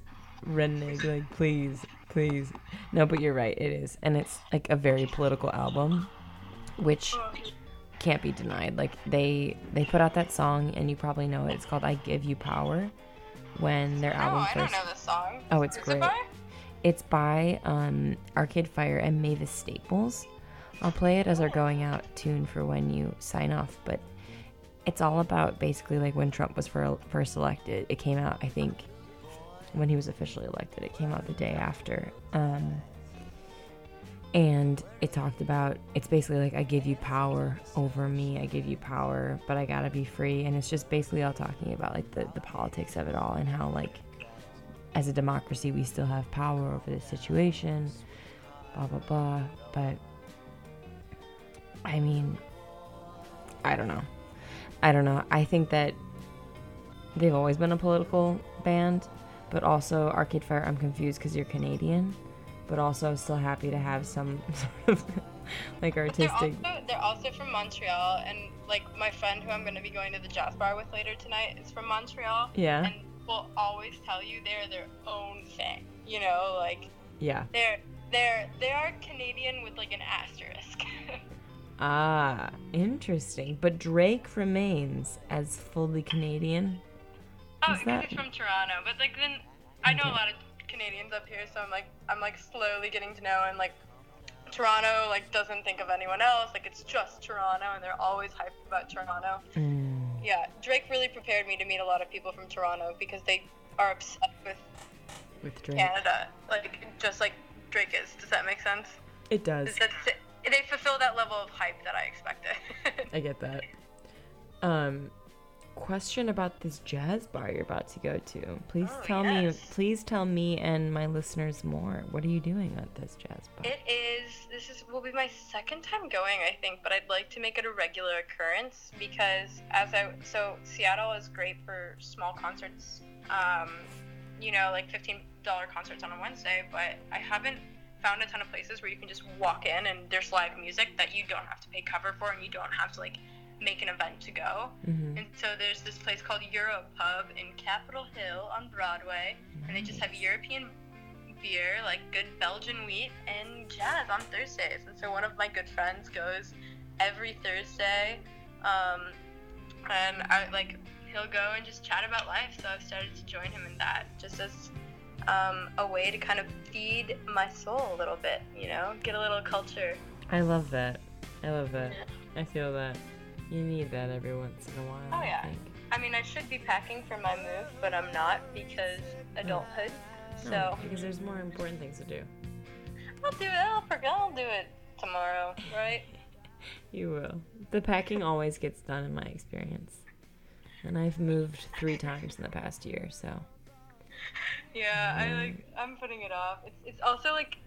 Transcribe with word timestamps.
Reneg, 0.47 1.03
like, 1.03 1.29
please, 1.31 1.85
please. 2.09 2.51
No, 2.91 3.05
but 3.05 3.19
you're 3.19 3.33
right, 3.33 3.57
it 3.57 3.71
is. 3.71 3.97
And 4.01 4.17
it's 4.17 4.39
like 4.51 4.69
a 4.69 4.75
very 4.75 5.05
political 5.05 5.51
album, 5.51 6.07
which 6.77 7.15
can't 7.99 8.21
be 8.21 8.31
denied. 8.31 8.77
Like 8.77 8.91
they 9.05 9.57
they 9.73 9.85
put 9.85 10.01
out 10.01 10.13
that 10.15 10.31
song 10.31 10.73
and 10.75 10.89
you 10.89 10.95
probably 10.95 11.27
know 11.27 11.45
it. 11.45 11.53
It's 11.53 11.65
called 11.65 11.83
I 11.83 11.95
Give 11.95 12.23
You 12.23 12.35
Power 12.35 12.89
when 13.59 14.01
their 14.01 14.13
album 14.13 14.39
Oh, 14.39 14.47
album 14.47 14.55
I 14.55 14.59
don't 14.59 14.71
know 14.71 14.89
this 14.89 14.99
song. 14.99 15.43
Oh, 15.51 15.61
it's 15.61 15.77
great. 15.77 16.01
It? 16.01 16.09
It's 16.83 17.01
by 17.01 17.59
um, 17.65 18.15
Arcade 18.37 18.67
Fire 18.67 18.97
and 18.97 19.21
Mavis 19.21 19.51
Staples. 19.51 20.25
I'll 20.81 20.91
play 20.91 21.19
it 21.19 21.27
as 21.27 21.39
our 21.41 21.49
going 21.49 21.83
out 21.83 22.03
tune 22.15 22.45
for 22.45 22.63
when 22.63 22.89
you 22.89 23.13
sign 23.19 23.51
off, 23.51 23.77
but 23.83 23.99
it's 24.85 25.01
all 25.01 25.19
about 25.19 25.59
basically 25.59 25.99
like 25.99 26.15
when 26.15 26.31
Trump 26.31 26.55
was 26.55 26.67
first 26.67 27.35
elected. 27.35 27.85
It 27.89 27.99
came 27.99 28.17
out, 28.17 28.39
I 28.41 28.47
think, 28.47 28.83
when 29.73 29.89
he 29.89 29.95
was 29.95 30.07
officially 30.07 30.45
elected. 30.45 30.83
It 30.83 30.93
came 30.93 31.11
out 31.11 31.27
the 31.27 31.33
day 31.33 31.51
after. 31.51 32.11
Um, 32.33 32.81
and 34.33 34.83
it 35.01 35.11
talked 35.11 35.41
about 35.41 35.77
it's 35.95 36.07
basically 36.07 36.39
like 36.39 36.53
I 36.53 36.63
give 36.63 36.85
you 36.85 36.95
power 36.97 37.59
over 37.75 38.07
me, 38.07 38.39
I 38.39 38.45
give 38.45 38.67
you 38.67 38.77
power, 38.77 39.39
but 39.47 39.57
I 39.57 39.65
gotta 39.65 39.89
be 39.89 40.05
free. 40.05 40.45
And 40.45 40.55
it's 40.55 40.69
just 40.69 40.89
basically 40.89 41.23
all 41.23 41.33
talking 41.33 41.73
about 41.73 41.95
like 41.95 42.09
the, 42.11 42.27
the 42.33 42.41
politics 42.41 42.95
of 42.95 43.07
it 43.07 43.15
all 43.15 43.33
and 43.33 43.49
how 43.49 43.69
like 43.69 43.99
as 44.95 45.07
a 45.07 45.13
democracy, 45.13 45.71
we 45.71 45.83
still 45.83 46.05
have 46.05 46.29
power 46.31 46.73
over 46.73 46.89
the 46.89 47.01
situation, 47.01 47.91
blah, 48.75 48.87
blah, 48.87 48.99
blah. 48.99 49.43
But, 49.73 49.97
I 51.85 51.99
mean, 51.99 52.37
I 53.63 53.75
don't 53.75 53.87
know. 53.87 54.01
I 54.81 54.91
don't 54.91 55.05
know. 55.05 55.23
I 55.31 55.43
think 55.43 55.69
that 55.69 55.93
they've 57.15 57.33
always 57.33 57.57
been 57.57 57.71
a 57.71 57.77
political 57.77 58.39
band, 58.63 59.07
but 59.49 59.63
also 59.63 60.09
Arcade 60.09 60.43
Fire, 60.43 60.63
I'm 60.65 60.77
confused 60.77 61.19
because 61.19 61.35
you're 61.35 61.45
Canadian, 61.45 62.15
but 62.67 62.79
also 62.79 63.09
I'm 63.09 63.17
still 63.17 63.35
happy 63.35 63.69
to 63.71 63.77
have 63.77 64.05
some 64.05 64.41
sort 64.53 64.99
of 64.99 65.05
like 65.81 65.95
They're 65.95 66.05
artistic. 66.05 66.31
also 66.63 66.83
they're 66.87 67.01
also 67.01 67.31
from 67.31 67.51
Montreal, 67.51 68.23
and 68.25 68.37
like 68.67 68.83
my 68.97 69.09
friend 69.09 69.43
who 69.43 69.49
I'm 69.49 69.63
gonna 69.65 69.81
be 69.81 69.89
going 69.89 70.13
to 70.13 70.19
the 70.19 70.27
jazz 70.27 70.55
bar 70.55 70.75
with 70.75 70.85
later 70.93 71.15
tonight 71.15 71.57
is 71.63 71.71
from 71.71 71.87
Montreal. 71.87 72.51
Yeah. 72.55 72.85
And 72.85 72.93
will 73.29 73.47
always 73.55 73.93
tell 74.05 74.21
you 74.23 74.41
they're 74.43 74.67
their 74.69 74.87
own 75.07 75.45
thing. 75.55 75.85
You 76.07 76.19
know, 76.19 76.55
like 76.57 76.87
Yeah. 77.19 77.45
they're 77.53 77.77
they're 78.11 78.49
they 78.59 78.71
are 78.71 78.91
Canadian 79.01 79.63
with 79.63 79.77
like 79.77 79.93
an 79.93 80.01
asterisk. 80.01 80.79
Ah, 81.81 82.49
interesting. 82.73 83.57
But 83.61 83.79
Drake 83.79 84.35
remains 84.35 85.17
as 85.29 85.55
fully 85.55 86.01
Canadian. 86.03 86.81
oh, 87.63 87.67
because 87.71 87.85
that- 87.85 88.05
he's 88.07 88.19
from 88.19 88.31
Toronto. 88.31 88.73
But 88.83 88.99
like 88.99 89.15
then 89.15 89.35
I 89.85 89.93
know 89.93 90.01
Okay. 90.01 90.09
a 90.09 90.11
lot 90.11 90.27
of 90.27 90.35
Canadians 90.67 91.13
up 91.13 91.25
here, 91.25 91.45
so 91.53 91.61
I'm 91.61 91.69
like 91.71 91.85
I'm 92.09 92.19
like 92.19 92.37
slowly 92.37 92.89
getting 92.89 93.15
to 93.15 93.21
know 93.21 93.45
and 93.47 93.57
like 93.57 93.71
Toronto 94.51 95.07
like 95.09 95.31
doesn't 95.31 95.63
think 95.63 95.79
of 95.79 95.89
anyone 95.89 96.21
else. 96.21 96.49
Like 96.53 96.65
it's 96.65 96.83
just 96.83 97.21
Toronto, 97.21 97.65
and 97.75 97.83
they're 97.83 97.99
always 98.01 98.31
hyped 98.31 98.65
about 98.67 98.89
Toronto. 98.89 99.39
Mm. 99.55 100.23
Yeah, 100.23 100.45
Drake 100.61 100.85
really 100.89 101.07
prepared 101.07 101.47
me 101.47 101.57
to 101.57 101.65
meet 101.65 101.79
a 101.79 101.85
lot 101.85 102.01
of 102.01 102.09
people 102.09 102.31
from 102.31 102.47
Toronto 102.47 102.95
because 102.99 103.21
they 103.25 103.43
are 103.77 103.91
obsessed 103.91 104.31
with 104.45 104.57
With 105.43 105.61
Drake. 105.63 105.77
Canada, 105.77 106.27
like 106.49 106.87
just 106.99 107.19
like 107.19 107.33
Drake 107.69 107.95
is. 108.01 108.09
Does 108.19 108.29
that 108.29 108.45
make 108.45 108.61
sense? 108.61 108.87
It 109.29 109.43
does. 109.43 109.75
That 109.75 109.91
they 110.43 110.61
fulfill 110.67 110.97
that 110.99 111.15
level 111.15 111.35
of 111.35 111.49
hype 111.49 111.83
that 111.83 111.95
I 111.95 112.03
expected. 112.03 112.55
I 113.13 113.19
get 113.19 113.39
that. 113.39 113.63
Um, 114.61 115.11
question 115.79 116.29
about 116.29 116.59
this 116.59 116.79
jazz 116.85 117.27
bar 117.27 117.51
you're 117.51 117.61
about 117.63 117.87
to 117.89 117.99
go 117.99 118.17
to. 118.17 118.59
Please 118.67 118.89
Oh, 118.91 119.01
tell 119.03 119.23
yes. 119.23 119.55
me. 119.55 119.59
Please 119.71 120.03
tell 120.03 120.25
me 120.25 120.57
and 120.57 120.93
my 120.93 121.05
listeners 121.05 121.63
more. 121.63 122.03
What 122.11 122.23
are 122.23 122.27
you 122.29 122.39
doing 122.39 122.75
at 122.77 122.93
this 122.95 123.15
jazz 123.15 123.47
bar? 123.55 123.71
it 123.71 123.79
is. 123.89 124.47
This 124.51 124.69
is 124.69 124.83
will 124.91 125.01
be 125.01 125.11
my 125.11 125.29
second 125.51 125.81
time 125.83 126.09
going, 126.09 126.39
I 126.47 126.55
think, 126.61 126.79
but 126.83 126.91
I'd 126.91 127.09
like 127.09 127.29
to 127.31 127.39
make 127.39 127.57
it 127.57 127.65
a 127.65 127.71
regular 127.71 128.19
occurrence 128.19 128.91
because 128.99 129.61
as 129.71 129.93
I 129.93 130.13
so 130.23 130.55
Seattle 130.63 131.11
is 131.13 131.27
great 131.29 131.57
for 131.65 131.95
small 131.99 132.33
concerts. 132.33 133.01
Um, 133.29 133.69
you 134.41 134.51
know, 134.51 134.69
like 134.71 134.89
fifteen 134.89 135.21
dollar 135.43 135.65
concerts 135.73 136.03
on 136.03 136.11
a 136.11 136.19
Wednesday, 136.19 136.63
but 136.71 136.95
I 137.11 137.17
haven't 137.17 137.57
found 138.01 138.21
a 138.21 138.25
ton 138.25 138.39
of 138.41 138.49
places 138.49 138.81
where 138.81 138.89
you 138.89 138.97
can 138.97 139.09
just 139.09 139.23
walk 139.39 139.65
in 139.65 139.85
and 139.87 140.09
there's 140.09 140.31
live 140.31 140.57
music 140.57 140.89
that 140.97 141.13
you 141.13 141.23
don't 141.27 141.45
have 141.45 141.59
to 141.59 141.67
pay 141.67 141.81
cover 141.81 142.15
for 142.17 142.31
and 142.31 142.41
you 142.41 142.49
don't 142.49 142.71
have 142.73 142.91
to 142.93 142.99
like 143.01 143.17
make 143.61 143.81
an 143.81 143.89
event 143.89 144.19
to 144.21 144.31
go. 144.31 144.69
hmm 144.85 145.17
And 145.17 145.25
so 145.35 145.47
there's 145.57 145.81
this 145.81 145.97
place 145.97 146.21
called 146.21 146.41
Euro 146.51 146.83
Pub 146.97 147.25
in 147.35 147.53
Capitol 147.57 148.05
Hill 148.15 148.49
on 148.55 148.69
Broadway, 148.69 149.35
and 149.67 149.75
they 149.75 149.81
just 149.81 149.99
have 149.99 150.13
European 150.13 150.69
beer, 151.41 151.77
like 151.83 151.99
good 152.11 152.25
Belgian 152.39 152.85
wheat, 152.85 153.11
and 153.27 153.69
jazz 153.69 154.09
on 154.09 154.21
Thursdays. 154.31 154.81
And 154.87 154.97
so 154.99 155.11
one 155.11 155.23
of 155.23 155.37
my 155.37 155.47
good 155.47 155.69
friends 155.69 156.09
goes 156.09 156.53
every 156.99 157.37
Thursday, 157.43 158.19
um, 158.63 159.01
and 159.89 160.23
I 160.23 160.47
like 160.51 160.77
he'll 161.11 161.31
go 161.31 161.53
and 161.55 161.65
just 161.65 161.83
chat 161.83 162.03
about 162.07 162.27
life. 162.27 162.57
So 162.61 162.67
I've 162.73 162.83
started 162.83 163.15
to 163.15 163.25
join 163.25 163.47
him 163.47 163.65
in 163.65 163.77
that, 163.77 164.05
just 164.19 164.39
as 164.39 164.69
um, 165.27 165.69
a 165.77 165.85
way 165.85 166.11
to 166.11 166.17
kind 166.17 166.39
of 166.39 166.45
feed 166.71 167.17
my 167.33 167.49
soul 167.49 167.91
a 167.93 167.97
little 167.97 168.17
bit, 168.17 168.41
you 168.57 168.67
know, 168.67 168.93
get 169.03 169.15
a 169.15 169.19
little 169.19 169.41
culture. 169.41 169.95
I 170.31 170.41
love 170.41 170.69
that. 170.71 170.99
I 171.43 171.49
love 171.51 171.71
that. 171.71 171.93
I 172.35 172.43
feel 172.43 172.71
that. 172.73 172.97
You 173.49 173.63
need 173.63 173.89
that 173.91 174.09
every 174.09 174.35
once 174.37 174.67
in 174.67 174.83
a 174.83 174.87
while. 174.87 175.01
Oh, 175.11 175.15
I 175.17 175.25
yeah. 175.25 175.41
think. 175.43 175.57
I 175.91 175.97
mean, 175.97 176.13
I 176.13 176.21
should 176.21 176.47
be 176.49 176.59
packing 176.59 177.03
for 177.07 177.17
my 177.17 177.35
move, 177.37 177.65
but 177.81 177.93
I'm 177.93 178.11
not 178.13 178.41
because 178.53 178.99
adulthood. 179.35 179.91
No, 180.45 180.49
So 180.51 180.77
because 180.83 181.01
there's 181.01 181.19
more 181.21 181.39
important 181.39 181.79
things 181.79 181.97
to 181.97 182.03
do. 182.03 182.21
I'll 183.23 183.31
do 183.31 183.45
it. 183.45 183.51
I'll 183.51 183.81
forget. 183.81 184.11
I'll 184.11 184.31
do 184.31 184.41
it 184.41 184.67
tomorrow, 184.99 185.55
right? 185.75 186.03
You 186.91 187.11
will. 187.11 187.41
The 187.71 187.81
packing 187.81 188.21
always 188.21 188.57
gets 188.57 188.81
done 188.81 189.05
in 189.05 189.13
my 189.15 189.21
experience. 189.21 189.95
And 190.83 190.97
I've 190.97 191.17
moved 191.17 191.67
three 191.79 191.97
times 191.97 192.35
in 192.35 192.43
the 192.43 192.49
past 192.49 192.85
year, 192.85 193.07
so. 193.11 193.29
Yeah, 194.75 195.15
I 195.17 195.33
like. 195.35 195.65
I'm 195.77 195.95
putting 195.95 196.21
it 196.23 196.33
off. 196.33 196.59
It's 196.65 196.75
it's 196.85 197.01
also 197.01 197.31
like, 197.31 197.57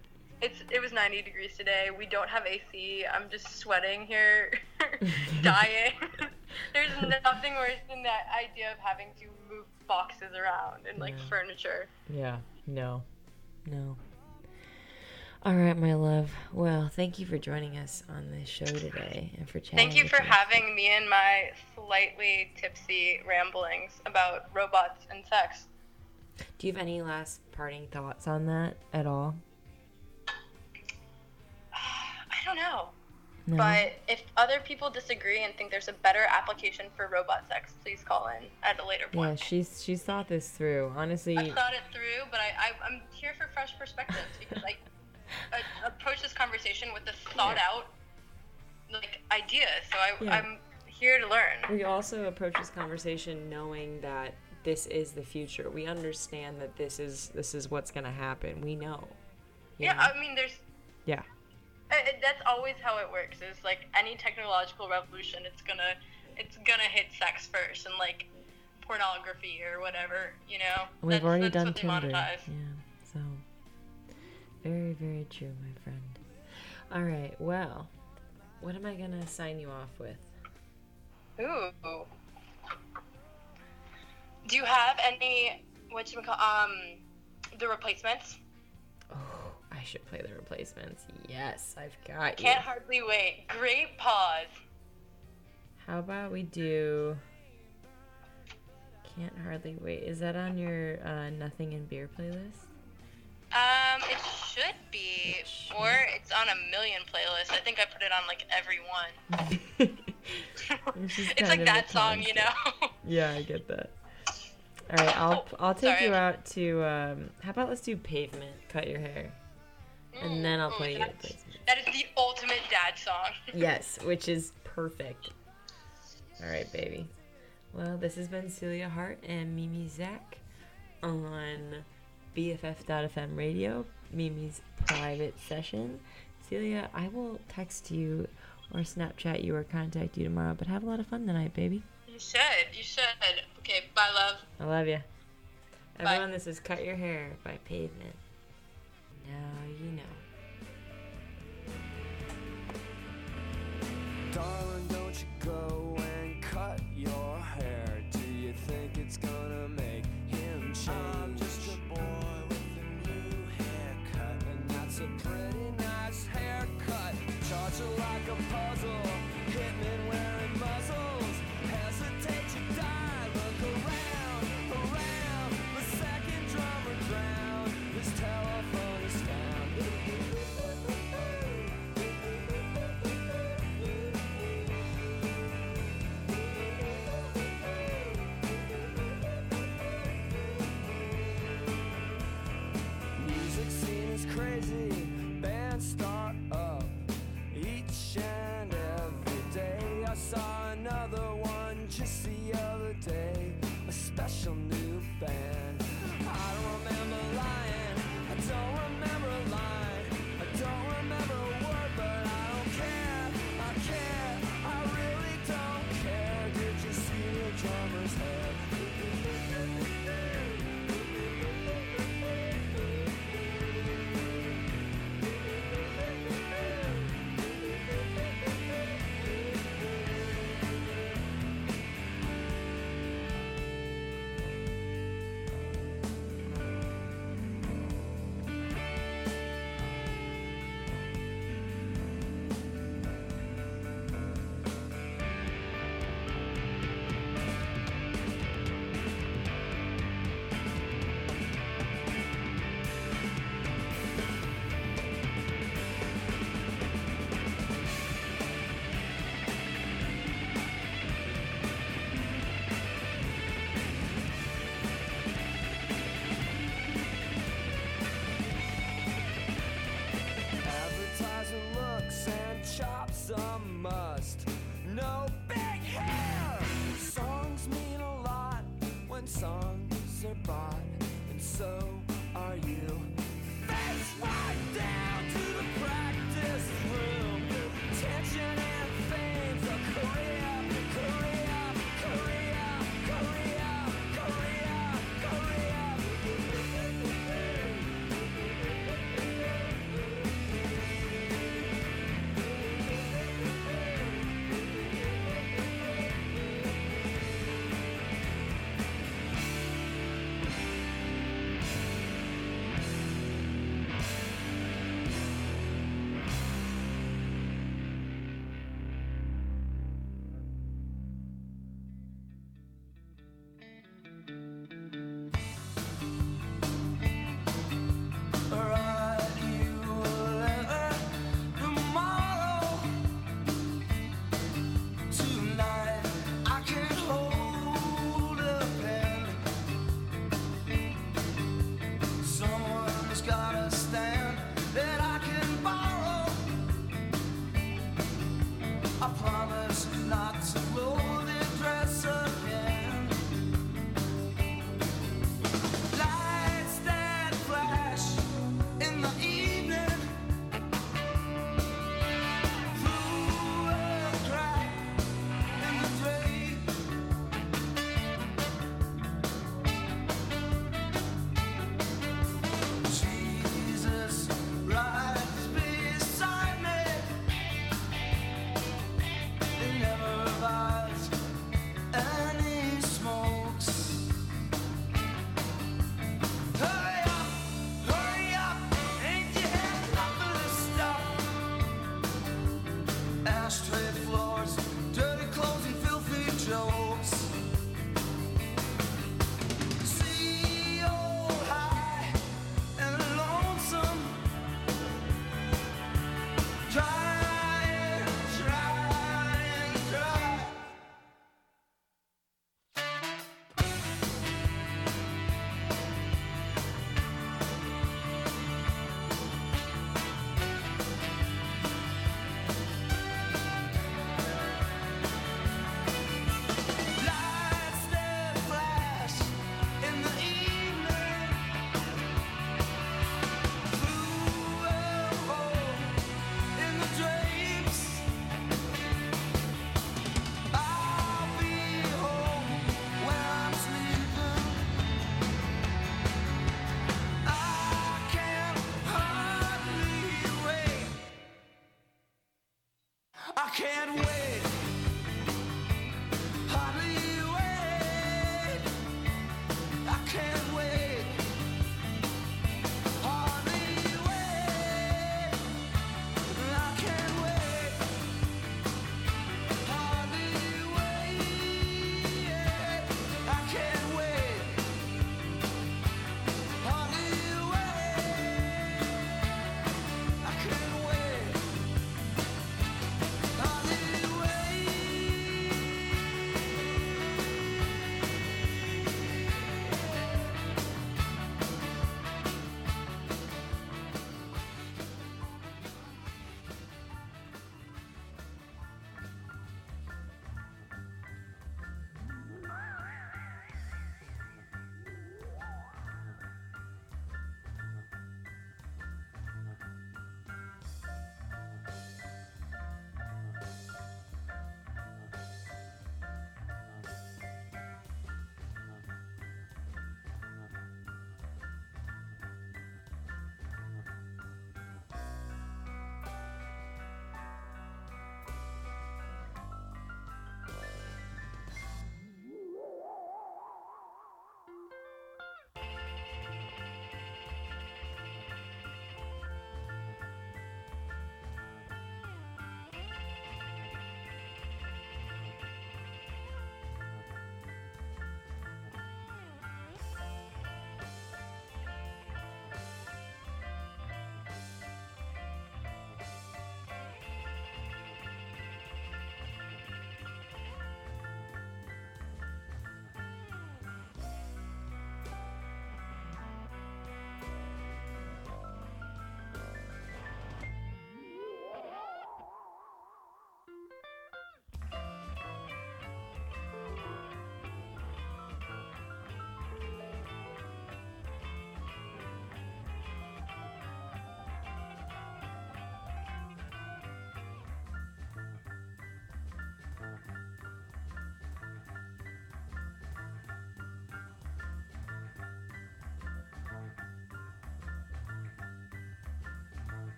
it's 0.42 0.62
it 0.70 0.80
was 0.80 0.92
90 0.92 1.22
degrees 1.22 1.56
today. 1.56 1.88
We 1.96 2.06
don't 2.06 2.28
have 2.28 2.44
AC. 2.46 3.04
I'm 3.12 3.28
just 3.30 3.58
sweating 3.58 4.06
here, 4.06 4.52
dying. 5.42 5.92
There's 6.74 6.90
nothing 7.24 7.54
worse 7.54 7.78
than 7.88 8.02
that 8.02 8.26
idea 8.38 8.72
of 8.72 8.78
having 8.78 9.08
to 9.20 9.26
move 9.52 9.64
boxes 9.88 10.34
around 10.34 10.86
and 10.88 10.98
like 10.98 11.14
Yeah. 11.16 11.24
furniture. 11.28 11.88
Yeah, 12.10 12.36
no. 12.66 13.02
No. 13.66 13.96
All 15.44 15.54
right, 15.54 15.76
my 15.76 15.94
love. 15.94 16.30
Well, 16.52 16.88
thank 16.94 17.18
you 17.18 17.26
for 17.26 17.36
joining 17.36 17.76
us 17.76 18.04
on 18.08 18.30
this 18.30 18.48
show 18.48 18.64
today 18.64 19.32
and 19.38 19.48
for 19.48 19.58
chatting. 19.58 19.76
Thank 19.78 19.96
you 19.96 20.08
for 20.08 20.20
us. 20.20 20.26
having 20.28 20.74
me 20.76 20.88
and 20.88 21.10
my 21.10 21.50
slightly 21.74 22.52
tipsy 22.56 23.20
ramblings 23.26 24.00
about 24.06 24.50
robots 24.54 25.04
and 25.10 25.24
sex. 25.26 25.66
Do 26.58 26.66
you 26.68 26.72
have 26.72 26.80
any 26.80 27.02
last 27.02 27.40
parting 27.50 27.88
thoughts 27.88 28.28
on 28.28 28.46
that 28.46 28.76
at 28.92 29.04
all? 29.06 29.34
I 32.42 32.44
don't 32.44 32.56
know. 32.56 32.88
No. 33.46 33.56
But 33.56 33.94
if 34.06 34.22
other 34.36 34.60
people 34.64 34.88
disagree 34.88 35.42
and 35.42 35.54
think 35.56 35.70
there's 35.70 35.88
a 35.88 35.92
better 35.92 36.26
application 36.28 36.86
for 36.96 37.08
robot 37.12 37.44
sex, 37.48 37.72
please 37.82 38.04
call 38.04 38.28
in 38.28 38.44
at 38.62 38.78
a 38.78 38.86
later 38.86 39.06
yeah, 39.12 39.18
point. 39.18 39.40
she's 39.40 39.82
she's 39.82 40.02
thought 40.02 40.28
this 40.28 40.48
through. 40.50 40.92
Honestly, 40.96 41.36
I've 41.36 41.52
thought 41.52 41.72
it 41.72 41.82
through, 41.92 42.30
but 42.30 42.38
I, 42.38 42.68
I, 42.68 42.86
I'm 42.86 43.02
here 43.12 43.32
for 43.36 43.48
fresh 43.52 43.76
perspectives 43.76 44.20
because 44.38 44.62
I, 44.62 44.76
I 45.52 45.86
approach 45.88 46.22
this 46.22 46.32
conversation 46.32 46.90
with 46.94 47.02
a 47.08 47.34
thought 47.34 47.58
out 47.58 47.86
like 48.92 49.20
idea. 49.32 49.66
So 49.90 49.98
I, 49.98 50.24
Yeah. 50.24 50.36
I'm 50.38 50.58
here 50.86 51.18
to 51.18 51.28
learn. 51.28 51.76
we 51.76 51.82
also 51.82 52.26
approach 52.26 52.54
this 52.58 52.70
conversation 52.70 53.50
knowing 53.50 54.00
that 54.02 54.34
this 54.62 54.86
is 54.86 55.12
the 55.12 55.22
future. 55.22 55.68
We 55.68 55.86
understand 55.86 56.60
that 56.60 56.76
this 56.76 57.00
is 57.00 57.30
this 57.34 57.56
is 57.56 57.72
what's 57.72 57.90
gonna 57.90 58.12
happen. 58.12 58.60
We 58.60 58.76
know. 58.76 59.08
Yeah, 59.78 59.94
know? 59.94 60.00
I 60.00 60.20
mean, 60.20 60.36
there's 60.36 60.52
yeah. 61.06 61.22
I- 61.92 61.96
I- 61.96 62.18
that's 62.22 62.40
always 62.46 62.74
how 62.82 62.98
it 62.98 63.10
works. 63.12 63.42
Is 63.42 63.62
like 63.62 63.86
any 63.94 64.16
technological 64.16 64.88
revolution, 64.88 65.44
it's 65.46 65.62
gonna 65.62 65.94
it's 66.36 66.56
gonna 66.58 66.82
hit 66.84 67.06
sex 67.18 67.46
first 67.46 67.86
and 67.86 67.94
like 67.98 68.26
pornography 68.80 69.60
or 69.62 69.80
whatever. 69.80 70.32
You 70.48 70.58
know, 70.58 70.84
We've 71.02 71.12
that's, 71.12 71.24
already 71.24 71.48
that's 71.50 71.64
done 71.64 71.74
Tinder. 71.74 72.08
monetize. 72.08 72.40
Yeah. 72.48 72.54
So 73.12 73.20
very, 74.64 74.94
very 74.94 75.26
true, 75.30 75.52
my 75.62 75.72
friend. 75.82 76.00
All 76.94 77.02
right. 77.02 77.34
Well, 77.38 77.86
what 78.60 78.74
am 78.74 78.86
I 78.86 78.94
gonna 78.94 79.26
sign 79.26 79.58
you 79.58 79.70
off 79.70 79.90
with? 79.98 80.16
Ooh. 81.40 81.70
Do 84.48 84.56
you 84.56 84.64
have 84.64 84.98
any 85.02 85.62
what 85.90 86.12
you 86.12 86.20
call 86.22 86.34
um 86.40 86.72
the 87.58 87.68
replacements? 87.68 88.38
Oh, 89.10 89.41
I 89.82 89.84
should 89.84 90.06
play 90.06 90.22
the 90.22 90.32
replacements. 90.32 91.06
Yes, 91.28 91.74
I've 91.76 91.96
got 92.06 92.38
you. 92.38 92.46
Can't 92.46 92.60
hardly 92.60 93.02
wait. 93.02 93.46
Great 93.48 93.98
pause. 93.98 94.46
How 95.88 95.98
about 95.98 96.30
we 96.30 96.44
do? 96.44 97.16
Can't 99.16 99.36
hardly 99.44 99.76
wait. 99.80 100.04
Is 100.04 100.20
that 100.20 100.36
on 100.36 100.56
your 100.56 101.04
uh, 101.04 101.30
nothing 101.30 101.74
and 101.74 101.88
beer 101.88 102.08
playlist? 102.16 102.68
Um, 103.52 104.00
it 104.08 104.18
should 104.46 104.76
be, 104.92 105.36
It 105.40 105.46
should. 105.48 105.76
or 105.76 105.90
it's 106.14 106.30
on 106.30 106.46
a 106.48 106.70
million 106.70 107.02
playlists. 107.12 107.52
I 107.52 107.56
think 107.58 107.80
I 107.80 107.84
put 107.84 108.02
it 108.02 108.12
on 108.12 108.26
like 108.28 108.46
every 108.56 108.78
one. 108.88 109.98
It's 111.36 111.48
like 111.48 111.64
that 111.64 111.90
song, 111.90 112.22
you 112.22 112.34
know. 112.34 112.88
yeah, 113.04 113.32
I 113.32 113.42
get 113.42 113.66
that. 113.66 113.90
All 114.28 115.04
right, 115.04 115.16
I'll 115.20 115.46
I'll 115.58 115.74
take 115.74 115.96
sorry. 115.96 116.04
you 116.06 116.14
out 116.14 116.44
to. 116.46 116.84
Um, 116.84 117.30
how 117.42 117.50
about 117.50 117.68
let's 117.68 117.80
do 117.80 117.96
pavement? 117.96 118.54
Cut 118.68 118.86
your 118.86 119.00
hair, 119.00 119.32
and 120.20 120.44
then 120.44 120.60
I'll 120.60 120.70
play 120.70 120.92
you 120.92 120.98
that's- 120.98 121.32
mm-hmm. 121.32 121.48
That 121.66 121.78
is 121.78 121.84
the 121.86 122.06
ultimate 122.16 122.60
dad 122.70 122.98
song. 122.98 123.30
Yes, 123.54 123.98
which 124.04 124.28
is 124.28 124.52
perfect. 124.64 125.30
All 126.42 126.50
right, 126.50 126.70
baby. 126.72 127.06
Well, 127.72 127.96
this 127.96 128.16
has 128.16 128.26
been 128.28 128.50
Celia 128.50 128.88
Hart 128.88 129.18
and 129.26 129.54
Mimi 129.54 129.88
Zach 129.88 130.38
on 131.02 131.84
BFF.fm 132.36 133.36
radio, 133.36 133.84
Mimi's 134.12 134.60
private 134.86 135.38
session. 135.48 136.00
Celia, 136.48 136.90
I 136.92 137.08
will 137.08 137.38
text 137.48 137.90
you 137.90 138.26
or 138.74 138.80
Snapchat 138.80 139.44
you 139.44 139.54
or 139.54 139.64
contact 139.64 140.16
you 140.16 140.24
tomorrow, 140.24 140.54
but 140.54 140.66
have 140.66 140.82
a 140.82 140.86
lot 140.86 141.00
of 141.00 141.06
fun 141.06 141.26
tonight, 141.26 141.54
baby. 141.54 141.82
You 142.08 142.18
should. 142.18 142.40
You 142.74 142.82
should. 142.82 143.04
Okay. 143.58 143.84
Bye, 143.94 144.10
love. 144.14 144.36
I 144.60 144.64
love 144.64 144.86
you. 144.88 144.98
Everyone, 145.98 146.30
this 146.30 146.46
is 146.46 146.58
Cut 146.58 146.84
Your 146.84 146.96
Hair 146.96 147.30
by 147.44 147.58
Pavement. 147.64 148.14
Now 149.26 149.64
you 149.78 149.90
know. 149.92 150.02
Darling, 154.32 154.86
don't 154.88 155.14
you 155.20 155.26
go 155.44 155.96
and 155.98 156.42
cut 156.42 156.80
your 156.96 157.38
hair. 157.38 158.02
Do 158.10 158.20
you 158.20 158.52
think 158.52 158.98
it's 158.98 159.16
gonna 159.16 159.68
make 159.68 160.04
him 160.28 160.72
change? 160.74 160.88
I'm 160.88 161.36
just 161.36 161.68
a 161.68 161.76
boy 161.88 162.42
with 162.48 162.78
a 162.78 163.08
new 163.08 163.46
haircut, 163.58 164.42
and 164.50 164.70
that's 164.70 164.98
a 165.00 165.08
pretty 165.18 165.70
nice 165.78 166.26
haircut. 166.26 167.14
Charge 167.48 167.80
it 167.80 167.98
like 167.98 168.28
a 168.28 168.36
puzzle, 168.52 169.06
hitmen 169.48 170.00
wearing 170.08 170.22
muzzles. 170.22 170.31
Day, 203.06 203.52
a 203.88 203.92
special 203.92 204.54
new 204.54 205.00
band. 205.20 205.51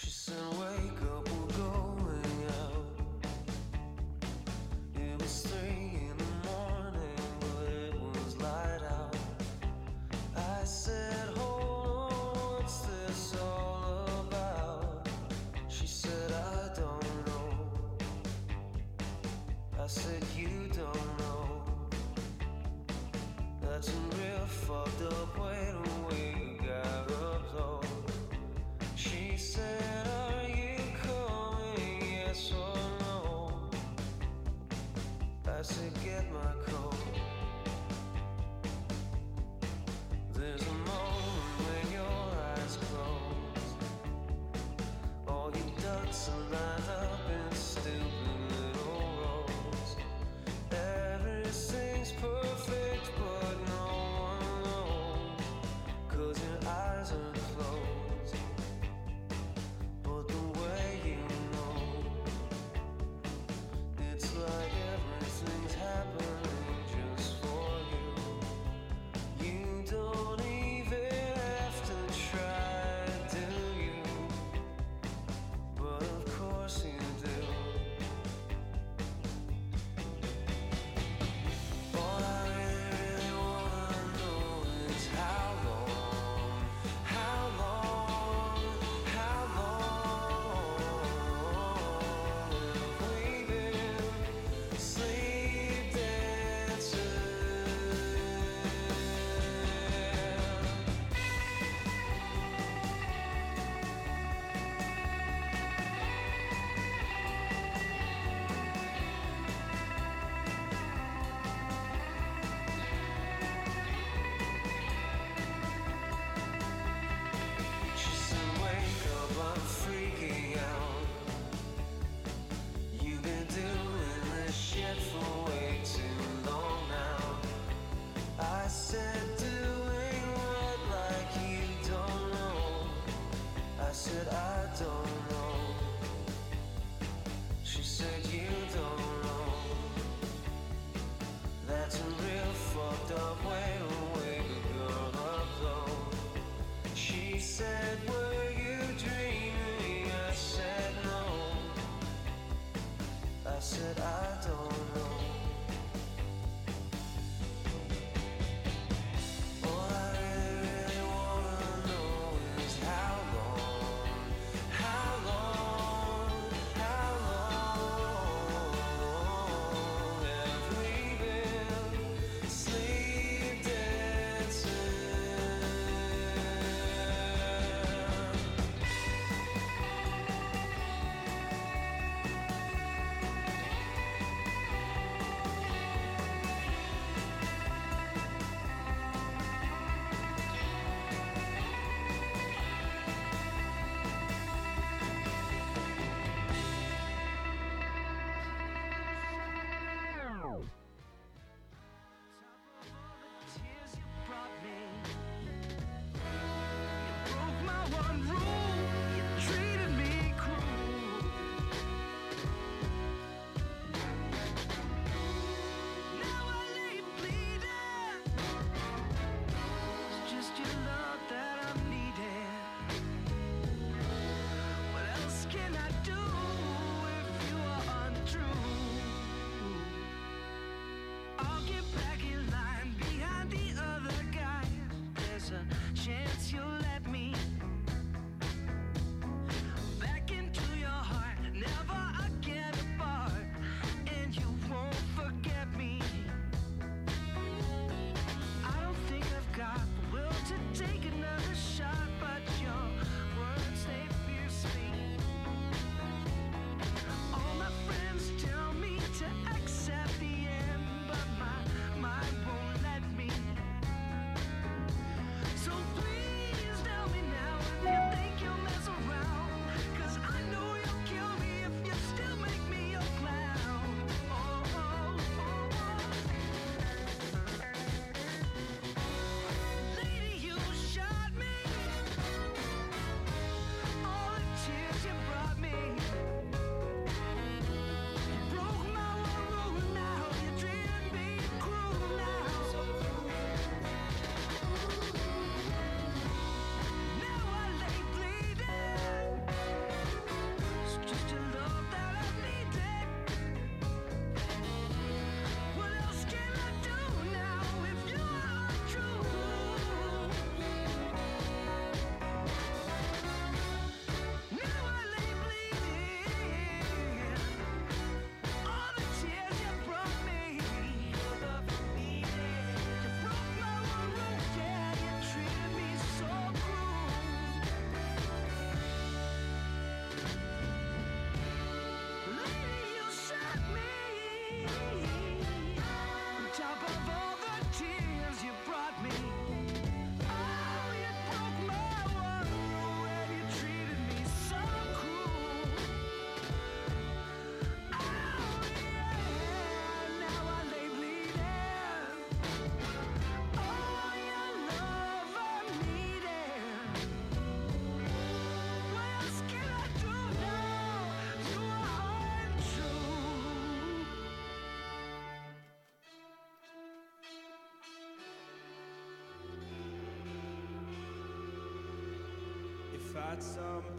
She 0.00 0.10
said, 0.10 0.36
wake 0.60 1.02
up, 1.10 1.28
we're 1.28 1.56
going 1.56 2.46
out. 2.60 2.86
It 4.94 5.20
was 5.20 5.42
three 5.42 5.98
in 6.08 6.16
the 6.16 6.48
morning, 6.48 7.24
but 7.40 7.66
it 7.72 7.94
was 8.00 8.36
light 8.40 8.82
out. 8.88 9.16
I 10.36 10.64
said, 10.64 11.36
hold 11.36 12.12
on, 12.12 12.62
what's 12.62 12.78
this 12.82 13.34
all 13.42 14.26
about? 14.28 15.08
She 15.68 15.88
said, 15.88 16.30
I 16.30 16.70
don't 16.76 17.26
know. 17.26 17.98
I 19.80 19.86
said, 19.88 20.22
you 20.36 20.70
don't 20.72 21.18
know. 21.18 21.27
At 373.38 373.44
some 373.44 373.97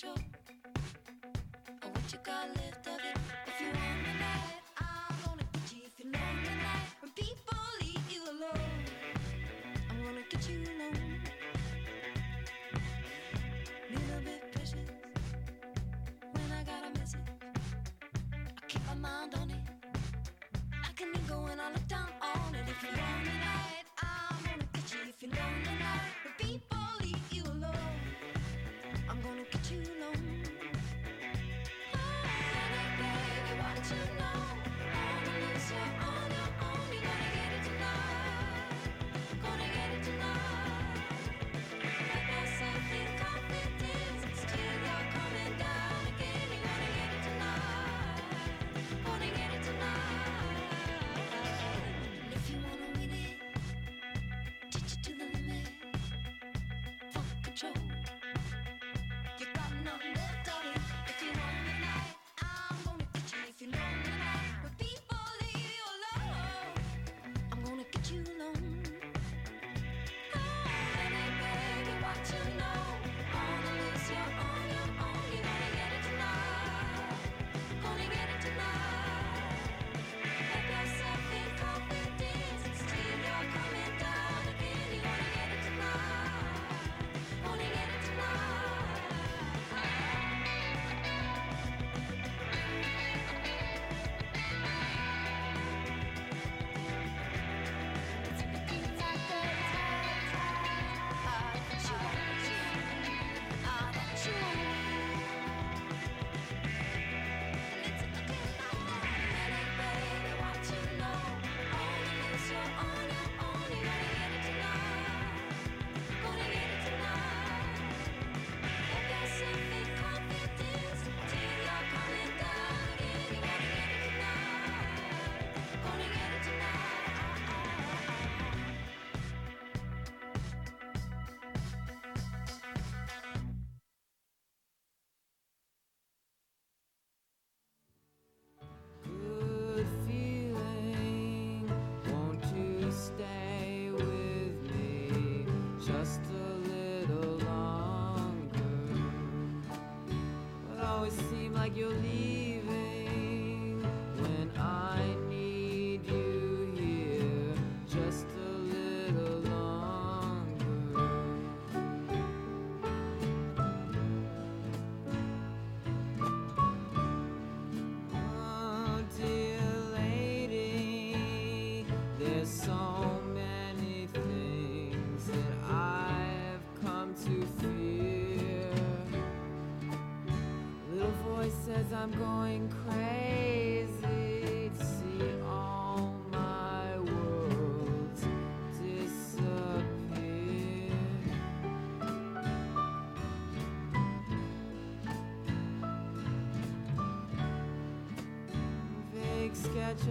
Control. 0.00 0.16
Or 0.16 1.82
oh, 1.82 1.88
what 1.90 2.12
you 2.12 2.18
got 2.24 2.48
left 2.56 2.79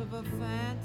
sketch 0.09 0.19
of 0.25 0.78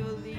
seems 0.00 0.29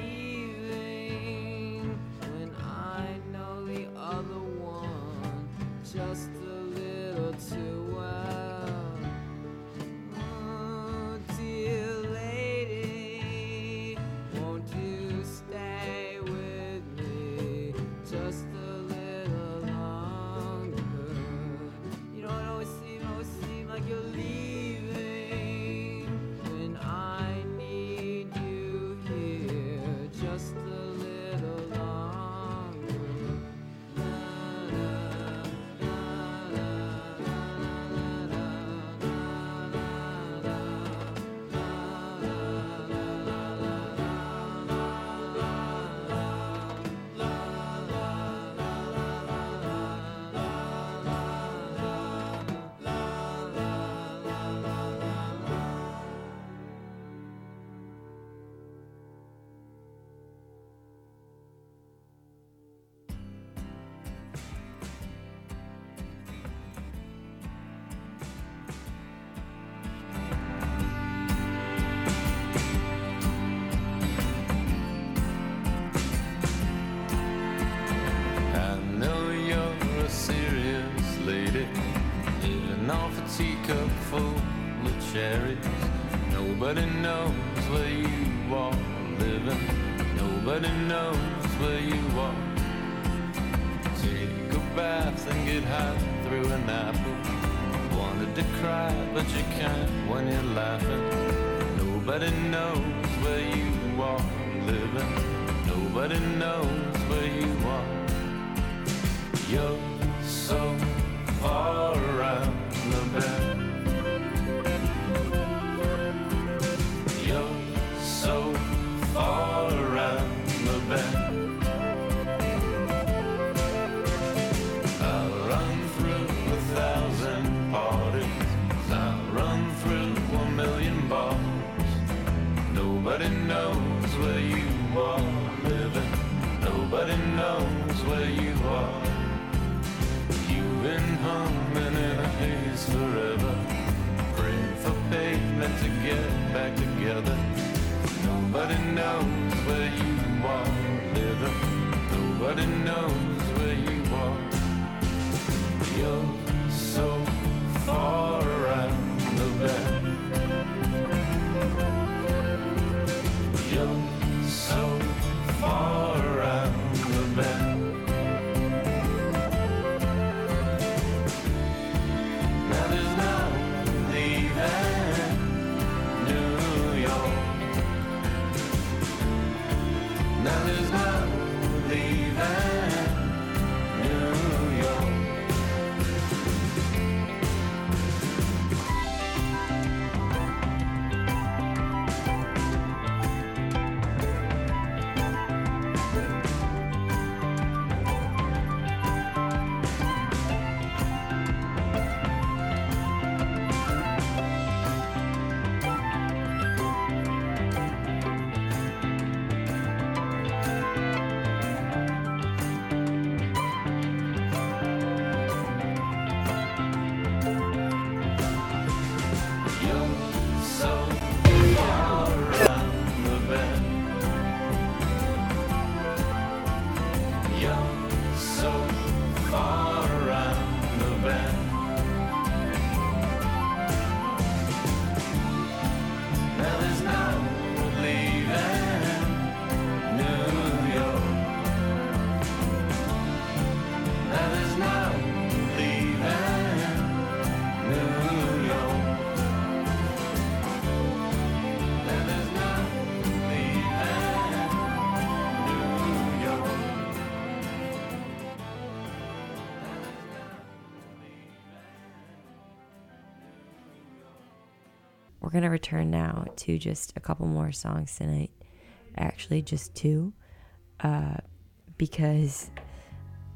We're 265.41 265.49
going 265.49 265.63
to 265.63 265.69
return 265.69 266.11
now 266.11 266.45
to 266.57 266.77
just 266.77 267.13
a 267.17 267.19
couple 267.19 267.47
more 267.47 267.71
songs 267.71 268.15
tonight. 268.15 268.51
Actually, 269.17 269.63
just 269.63 269.95
two. 269.95 270.33
Uh, 270.99 271.37
because 271.97 272.69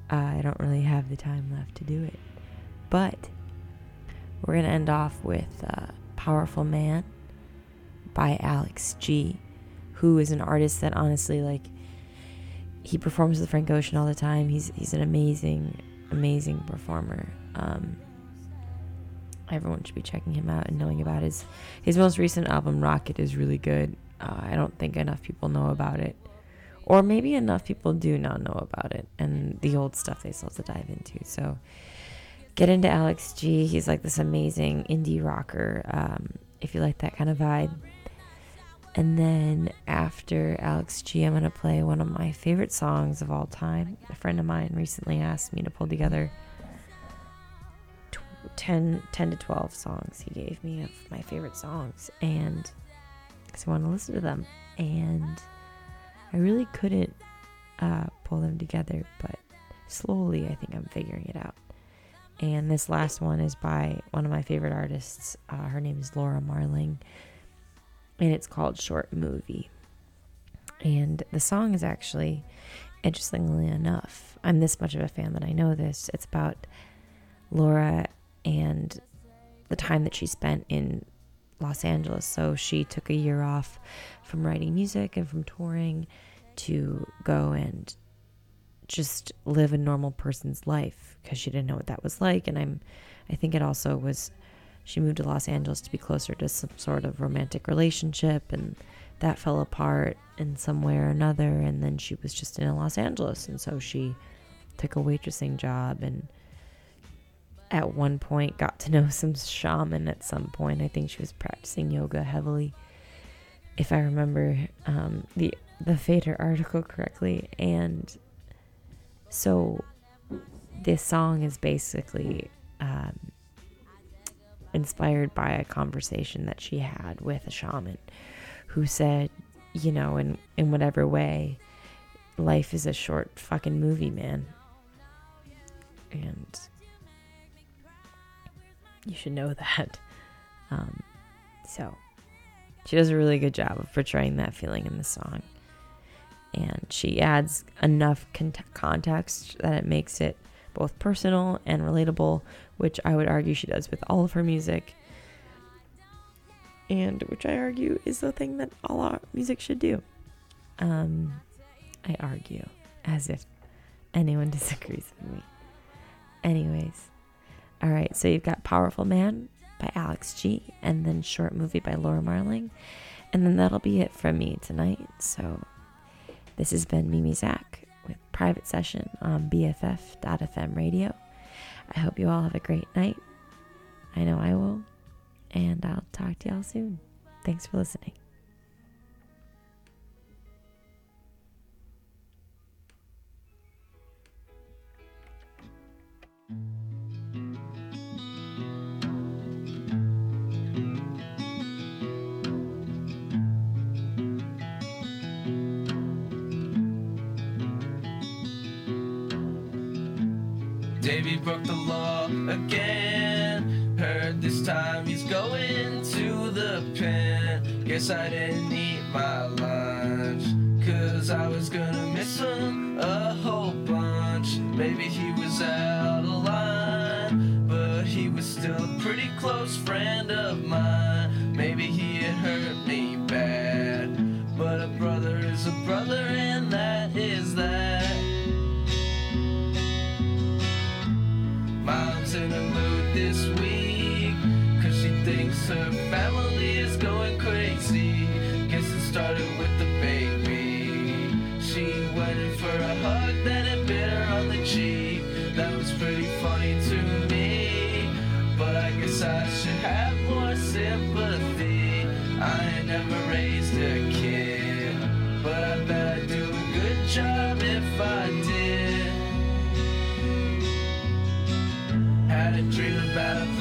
I 0.09 0.39
don't 0.43 0.59
really 0.59 0.81
have 0.81 1.09
the 1.09 1.15
time 1.15 1.51
left 1.55 1.75
to 1.75 1.83
do 1.83 2.03
it. 2.03 2.19
But 2.89 3.29
we're 4.41 4.55
going 4.55 4.65
to 4.65 4.71
end 4.71 4.89
off 4.89 5.23
with 5.23 5.63
uh, 5.67 5.87
Powerful 6.15 6.63
Man 6.63 7.03
by 8.13 8.37
Alex 8.41 8.95
G, 8.99 9.39
who 9.93 10.17
is 10.19 10.31
an 10.31 10.41
artist 10.41 10.81
that 10.81 10.95
honestly, 10.95 11.41
like, 11.41 11.65
he 12.83 12.97
performs 12.97 13.39
with 13.39 13.49
Frank 13.49 13.71
Ocean 13.71 13.97
all 13.97 14.05
the 14.05 14.13
time. 14.15 14.49
He's, 14.49 14.71
he's 14.75 14.93
an 14.93 15.01
amazing, 15.01 15.81
amazing 16.11 16.59
performer. 16.67 17.31
Um, 17.55 17.97
everyone 19.51 19.83
should 19.83 19.95
be 19.95 20.01
checking 20.01 20.33
him 20.33 20.49
out 20.49 20.67
and 20.67 20.77
knowing 20.77 21.01
about 21.01 21.23
his 21.23 21.45
his 21.81 21.97
most 21.97 22.17
recent 22.17 22.47
album 22.47 22.81
rocket 22.81 23.19
is 23.19 23.35
really 23.35 23.57
good. 23.57 23.95
Uh, 24.19 24.39
i 24.43 24.55
don't 24.55 24.77
think 24.79 24.95
enough 24.95 25.21
people 25.21 25.49
know 25.49 25.69
about 25.69 25.99
it. 25.99 26.15
Or 26.85 27.01
maybe 27.01 27.33
enough 27.33 27.65
people 27.65 27.93
do 27.93 28.17
not 28.17 28.41
know 28.41 28.67
about 28.71 28.91
it 28.93 29.07
and 29.17 29.59
the 29.61 29.75
old 29.75 29.95
stuff 29.95 30.23
they 30.23 30.31
still 30.31 30.49
have 30.49 30.65
to 30.65 30.73
dive 30.73 30.85
into. 30.89 31.23
So 31.23 31.57
get 32.55 32.69
into 32.69 32.89
alex 32.89 33.33
g. 33.33 33.65
He's 33.65 33.87
like 33.87 34.01
this 34.03 34.19
amazing 34.19 34.85
indie 34.89 35.23
rocker 35.23 35.83
um, 35.91 36.33
if 36.61 36.75
you 36.75 36.81
like 36.81 36.99
that 36.99 37.15
kind 37.15 37.29
of 37.29 37.37
vibe. 37.37 37.73
And 38.97 39.19
then 39.19 39.71
after 39.87 40.55
alex 40.59 41.01
g 41.01 41.23
i'm 41.23 41.33
going 41.33 41.43
to 41.43 41.49
play 41.49 41.83
one 41.83 41.99
of 42.01 42.07
my 42.09 42.31
favorite 42.31 42.71
songs 42.71 43.21
of 43.21 43.31
all 43.31 43.47
time. 43.47 43.97
A 44.09 44.15
friend 44.15 44.39
of 44.39 44.45
mine 44.45 44.71
recently 44.73 45.19
asked 45.19 45.53
me 45.53 45.61
to 45.63 45.69
pull 45.69 45.87
together 45.87 46.31
10, 48.55 49.01
10 49.11 49.31
to 49.31 49.37
12 49.37 49.73
songs 49.73 50.23
he 50.27 50.31
gave 50.31 50.63
me 50.63 50.83
of 50.83 50.91
my 51.11 51.21
favorite 51.21 51.55
songs 51.55 52.09
and 52.21 52.71
because 53.45 53.67
I 53.67 53.71
want 53.71 53.83
to 53.83 53.89
listen 53.89 54.15
to 54.15 54.21
them 54.21 54.45
and 54.77 55.41
I 56.33 56.37
really 56.37 56.65
couldn't 56.73 57.15
uh, 57.79 58.05
pull 58.23 58.41
them 58.41 58.57
together 58.57 59.05
but 59.21 59.39
slowly 59.87 60.45
I 60.47 60.55
think 60.55 60.75
I'm 60.75 60.89
figuring 60.91 61.25
it 61.25 61.37
out. 61.37 61.55
And 62.41 62.69
this 62.69 62.89
last 62.89 63.21
one 63.21 63.39
is 63.39 63.55
by 63.55 64.01
one 64.11 64.25
of 64.25 64.31
my 64.31 64.41
favorite 64.41 64.73
artists 64.73 65.37
uh, 65.49 65.67
her 65.67 65.79
name 65.79 65.99
is 65.99 66.15
Laura 66.15 66.41
Marling 66.41 66.99
and 68.19 68.31
it's 68.33 68.47
called 68.47 68.79
Short 68.79 69.11
Movie. 69.13 69.69
And 70.81 71.23
the 71.31 71.39
song 71.39 71.73
is 71.73 71.83
actually 71.83 72.43
interestingly 73.03 73.67
enough 73.67 74.37
I'm 74.43 74.59
this 74.59 74.81
much 74.81 74.95
of 74.95 75.01
a 75.01 75.07
fan 75.07 75.33
that 75.33 75.43
I 75.43 75.51
know 75.51 75.75
this 75.75 76.09
it's 76.13 76.25
about 76.25 76.67
Laura 77.51 78.07
and 78.45 78.97
the 79.69 79.75
time 79.75 80.03
that 80.03 80.15
she 80.15 80.25
spent 80.25 80.65
in 80.69 81.03
Los 81.59 81.83
Angeles. 81.83 82.25
So 82.25 82.55
she 82.55 82.83
took 82.83 83.09
a 83.09 83.13
year 83.13 83.41
off 83.41 83.79
from 84.23 84.45
writing 84.45 84.75
music 84.75 85.17
and 85.17 85.27
from 85.27 85.43
touring 85.43 86.07
to 86.57 87.05
go 87.23 87.51
and 87.51 87.93
just 88.87 89.31
live 89.45 89.73
a 89.73 89.77
normal 89.77 90.11
person's 90.11 90.67
life 90.67 91.17
because 91.23 91.37
she 91.37 91.49
didn't 91.49 91.65
know 91.65 91.75
what 91.75 91.87
that 91.87 92.03
was 92.03 92.21
like. 92.21 92.47
And 92.47 92.57
I'm, 92.57 92.81
I 93.29 93.35
think 93.35 93.55
it 93.55 93.61
also 93.61 93.97
was, 93.97 94.31
she 94.83 94.99
moved 94.99 95.17
to 95.17 95.23
Los 95.23 95.47
Angeles 95.47 95.81
to 95.81 95.91
be 95.91 95.97
closer 95.97 96.35
to 96.35 96.47
some 96.47 96.69
sort 96.77 97.05
of 97.05 97.19
romantic 97.19 97.67
relationship 97.67 98.51
and 98.51 98.75
that 99.19 99.39
fell 99.39 99.61
apart 99.61 100.17
in 100.37 100.55
some 100.55 100.81
way 100.81 100.97
or 100.97 101.07
another. 101.07 101.49
And 101.49 101.81
then 101.81 101.97
she 101.97 102.15
was 102.21 102.33
just 102.33 102.59
in 102.59 102.75
Los 102.75 102.97
Angeles. 102.97 103.47
And 103.47 103.59
so 103.59 103.79
she 103.79 104.15
took 104.77 104.95
a 104.95 104.99
waitressing 104.99 105.57
job 105.57 106.03
and 106.03 106.27
at 107.75 107.93
one 107.93 108.19
point 108.19 108.57
got 108.57 108.79
to 108.79 108.89
know 108.89 109.09
some 109.09 109.35
shaman 109.35 110.07
at 110.07 110.23
some 110.23 110.49
point. 110.53 110.81
I 110.81 110.87
think 110.87 111.09
she 111.09 111.19
was 111.19 111.33
practicing 111.33 111.91
yoga 111.91 112.23
heavily, 112.23 112.73
if 113.77 113.91
I 113.91 113.99
remember 113.99 114.57
um, 114.87 115.27
the 115.35 115.53
the 115.81 115.97
Fader 115.97 116.37
article 116.39 116.81
correctly. 116.81 117.49
And 117.59 118.17
so 119.29 119.83
this 120.83 121.01
song 121.01 121.43
is 121.43 121.57
basically 121.57 122.49
um, 122.79 123.19
inspired 124.73 125.35
by 125.35 125.49
a 125.49 125.65
conversation 125.65 126.45
that 126.45 126.61
she 126.61 126.79
had 126.79 127.19
with 127.19 127.45
a 127.45 127.51
shaman 127.51 127.97
who 128.67 128.85
said, 128.85 129.29
you 129.73 129.91
know, 129.91 130.15
in, 130.15 130.37
in 130.55 130.71
whatever 130.71 131.05
way, 131.05 131.59
life 132.37 132.73
is 132.73 132.85
a 132.85 132.93
short 132.93 133.37
fucking 133.37 133.79
movie, 133.81 134.11
man. 134.11 134.45
And 136.13 136.57
you 139.05 139.15
should 139.15 139.33
know 139.33 139.53
that. 139.53 139.99
Um, 140.71 141.01
so 141.67 141.95
she 142.85 142.95
does 142.95 143.09
a 143.09 143.15
really 143.15 143.39
good 143.39 143.53
job 143.53 143.79
of 143.79 143.91
portraying 143.93 144.37
that 144.37 144.53
feeling 144.53 144.85
in 144.85 144.97
the 144.97 145.03
song. 145.03 145.41
And 146.53 146.85
she 146.89 147.19
adds 147.19 147.65
enough 147.83 148.25
context 148.73 149.57
that 149.59 149.73
it 149.73 149.85
makes 149.85 150.21
it 150.21 150.37
both 150.73 150.97
personal 150.99 151.59
and 151.65 151.81
relatable, 151.81 152.41
which 152.77 152.99
I 153.03 153.15
would 153.15 153.27
argue 153.27 153.53
she 153.53 153.67
does 153.67 153.91
with 153.91 154.03
all 154.07 154.23
of 154.23 154.33
her 154.33 154.43
music. 154.43 154.93
And 156.89 157.23
which 157.23 157.45
I 157.45 157.57
argue 157.57 157.99
is 158.05 158.19
the 158.19 158.31
thing 158.31 158.57
that 158.57 158.71
all 158.83 159.01
our 159.01 159.19
music 159.33 159.59
should 159.59 159.79
do. 159.79 160.01
Um, 160.79 161.41
I 162.07 162.15
argue 162.19 162.67
as 163.03 163.27
if 163.29 163.45
anyone 164.13 164.49
disagrees 164.51 165.11
with 165.19 165.33
me. 165.33 165.43
Anyways, 166.43 167.09
all 167.85 167.91
right, 167.91 168.15
so 168.17 168.27
you've 168.27 168.41
got 168.41 168.63
Powerful 168.63 169.05
Man 169.05 169.47
by 169.79 169.91
Alex 169.93 170.33
G, 170.33 170.73
and 170.81 171.05
then 171.05 171.21
Short 171.21 171.53
Movie 171.53 171.79
by 171.79 171.93
Laura 171.93 172.19
Marling. 172.19 172.71
And 173.31 173.45
then 173.45 173.57
that'll 173.57 173.77
be 173.77 174.01
it 174.01 174.11
from 174.11 174.39
me 174.39 174.57
tonight. 174.59 175.07
So 175.19 175.61
this 176.55 176.71
has 176.71 176.83
been 176.83 177.11
Mimi 177.11 177.35
Zach 177.35 177.87
with 178.07 178.17
Private 178.31 178.65
Session 178.65 179.07
on 179.21 179.51
BFF.FM 179.51 180.75
radio. 180.75 181.13
I 181.95 181.99
hope 181.99 182.17
you 182.17 182.27
all 182.27 182.41
have 182.41 182.55
a 182.55 182.59
great 182.59 182.87
night. 182.95 183.17
I 184.15 184.23
know 184.23 184.39
I 184.39 184.55
will. 184.55 184.81
And 185.51 185.85
I'll 185.85 186.05
talk 186.11 186.39
to 186.39 186.49
y'all 186.49 186.63
soon. 186.63 186.99
Thanks 187.43 187.67
for 187.67 187.77
listening. 187.77 188.13
Davy 211.05 211.37
broke 211.37 211.63
the 211.63 211.71
law 211.71 212.25
again. 212.25 213.95
Heard 213.95 214.41
this 214.41 214.65
time 214.65 215.05
he's 215.05 215.21
going 215.21 216.01
to 216.01 216.49
the 216.49 216.83
pen. 216.95 217.83
Guess 217.83 218.09
I 218.09 218.27
didn't 218.29 218.71
eat 218.71 219.03
my 219.13 219.45
lunch. 219.45 220.45
Cause 220.83 221.29
I 221.29 221.47
was 221.47 221.69
gonna 221.69 222.07
miss 222.07 222.39
him 222.39 222.97
a 222.97 223.35
whole 223.35 223.73
bunch. 223.85 224.57
Maybe 224.57 225.03
he 225.03 225.31
was 225.39 225.61
out 225.61 226.23
of 226.23 226.43
line. 226.43 227.67
But 227.67 228.05
he 228.05 228.27
was 228.27 228.43
still 228.47 228.83
a 228.83 228.99
pretty 228.99 229.29
close 229.37 229.77
friend 229.77 230.31
of 230.31 230.65
mine. 230.65 231.55
Maybe 231.55 231.85
he 231.85 232.23
had 232.23 232.33
hurt 232.33 232.87
me 232.87 233.17
bad. 233.27 234.57
But 234.57 234.81
a 234.81 234.87
brother 234.87 235.37
is 235.37 235.67
a 235.67 235.75
brother, 235.85 236.25
and 236.29 236.71
that 236.71 237.15
is 237.15 237.53
that. 237.53 238.04
In 242.35 242.51
a 242.51 242.61
mood 242.61 243.13
this 243.13 243.47
week. 243.59 244.35
Cause 244.81 244.95
she 245.01 245.09
thinks 245.23 245.67
her 245.67 245.91
family 246.11 246.77
is 246.77 246.97
going 246.97 247.37
crazy. 247.39 248.27
Guess 248.69 248.87
it 248.91 249.01
started 249.01 249.47
with 249.57 249.73
the 249.79 249.85
baby. 250.01 251.31
She 251.61 251.85
went 252.15 252.37
in 252.37 252.55
for 252.57 252.75
a 252.91 252.95
hug 252.95 253.35
Then 253.43 253.65
it 253.65 253.87
bit 253.87 254.09
her 254.09 254.35
on 254.35 254.49
the 254.49 254.65
cheek. 254.65 255.23
That 255.55 255.75
was 255.77 255.91
pretty 255.93 256.27
funny 256.43 256.73
to 256.89 256.97
me. 257.31 258.09
But 258.57 258.75
I 258.75 258.91
guess 258.99 259.21
I 259.21 259.47
should 259.49 259.81
have 259.91 260.15
more 260.29 260.55
sympathy. 260.55 262.05
I 262.41 262.77
ain't 262.77 262.87
never 262.87 263.31
raised 263.31 263.75
a 263.75 264.11
kid 264.11 264.93
But 265.41 265.63
I 265.63 265.74
dream 272.75 272.97
about 273.11 273.54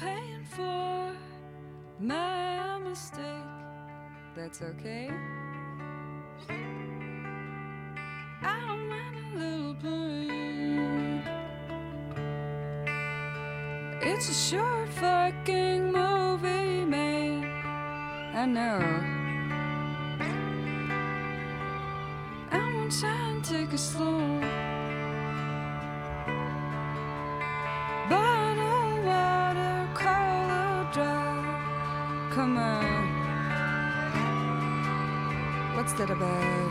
paying 0.00 0.44
for 0.44 1.12
my 1.98 2.78
mistake. 2.78 3.24
That's 4.34 4.62
okay. 4.62 5.10
I 8.42 8.60
don't 8.66 8.88
mind 8.88 9.16
a 9.18 9.38
little 9.38 9.74
pain. 9.74 11.22
It's 14.00 14.30
a 14.30 14.34
short 14.34 14.88
fucking 14.88 15.92
movie, 15.92 16.84
man. 16.86 17.44
I 18.34 18.46
know. 18.46 18.80
I'm 22.50 22.76
on 22.76 22.88
time, 22.88 23.42
take 23.42 23.72
it 23.74 23.78
slow. 23.78 24.79
What's 35.90 36.02
that 36.02 36.10
about? 36.12 36.70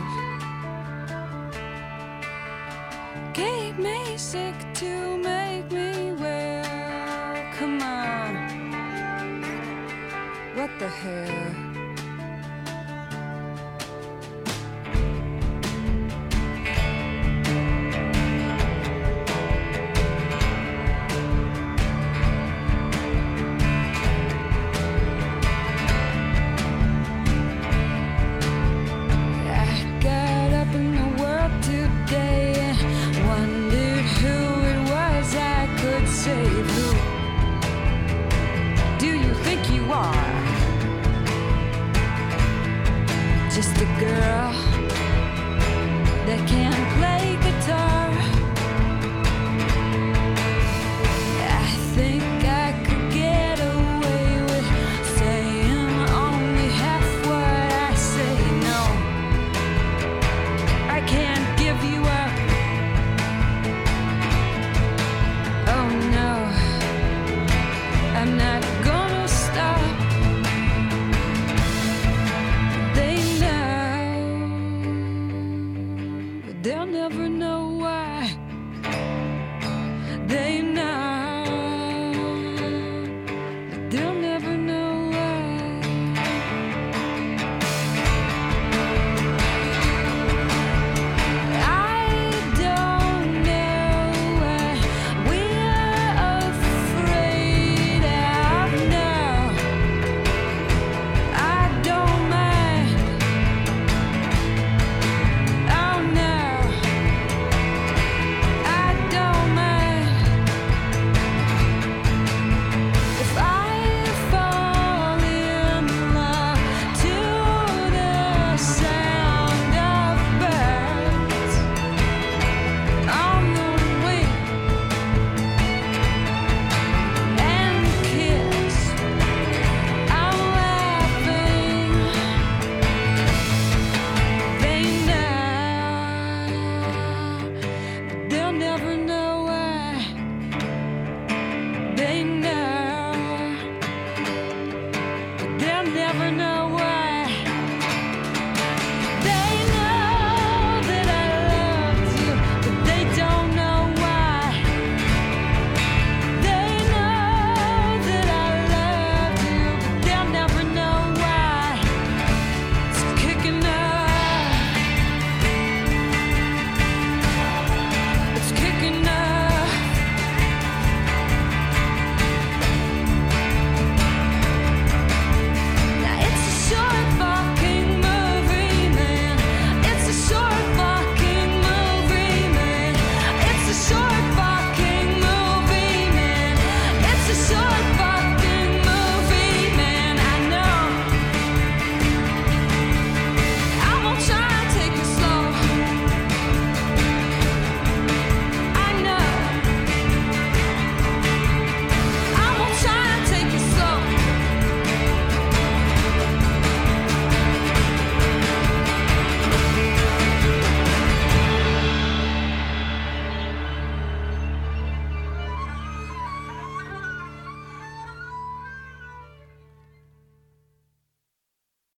Keep 3.34 3.78
me 3.78 4.16
sick 4.16 4.54
to 4.74 5.18
make 5.18 5.70
me 5.70 6.12
well. 6.12 7.52
Come 7.52 7.82
on. 7.82 8.34
What 10.54 10.70
the 10.78 10.88
hell? 10.88 11.69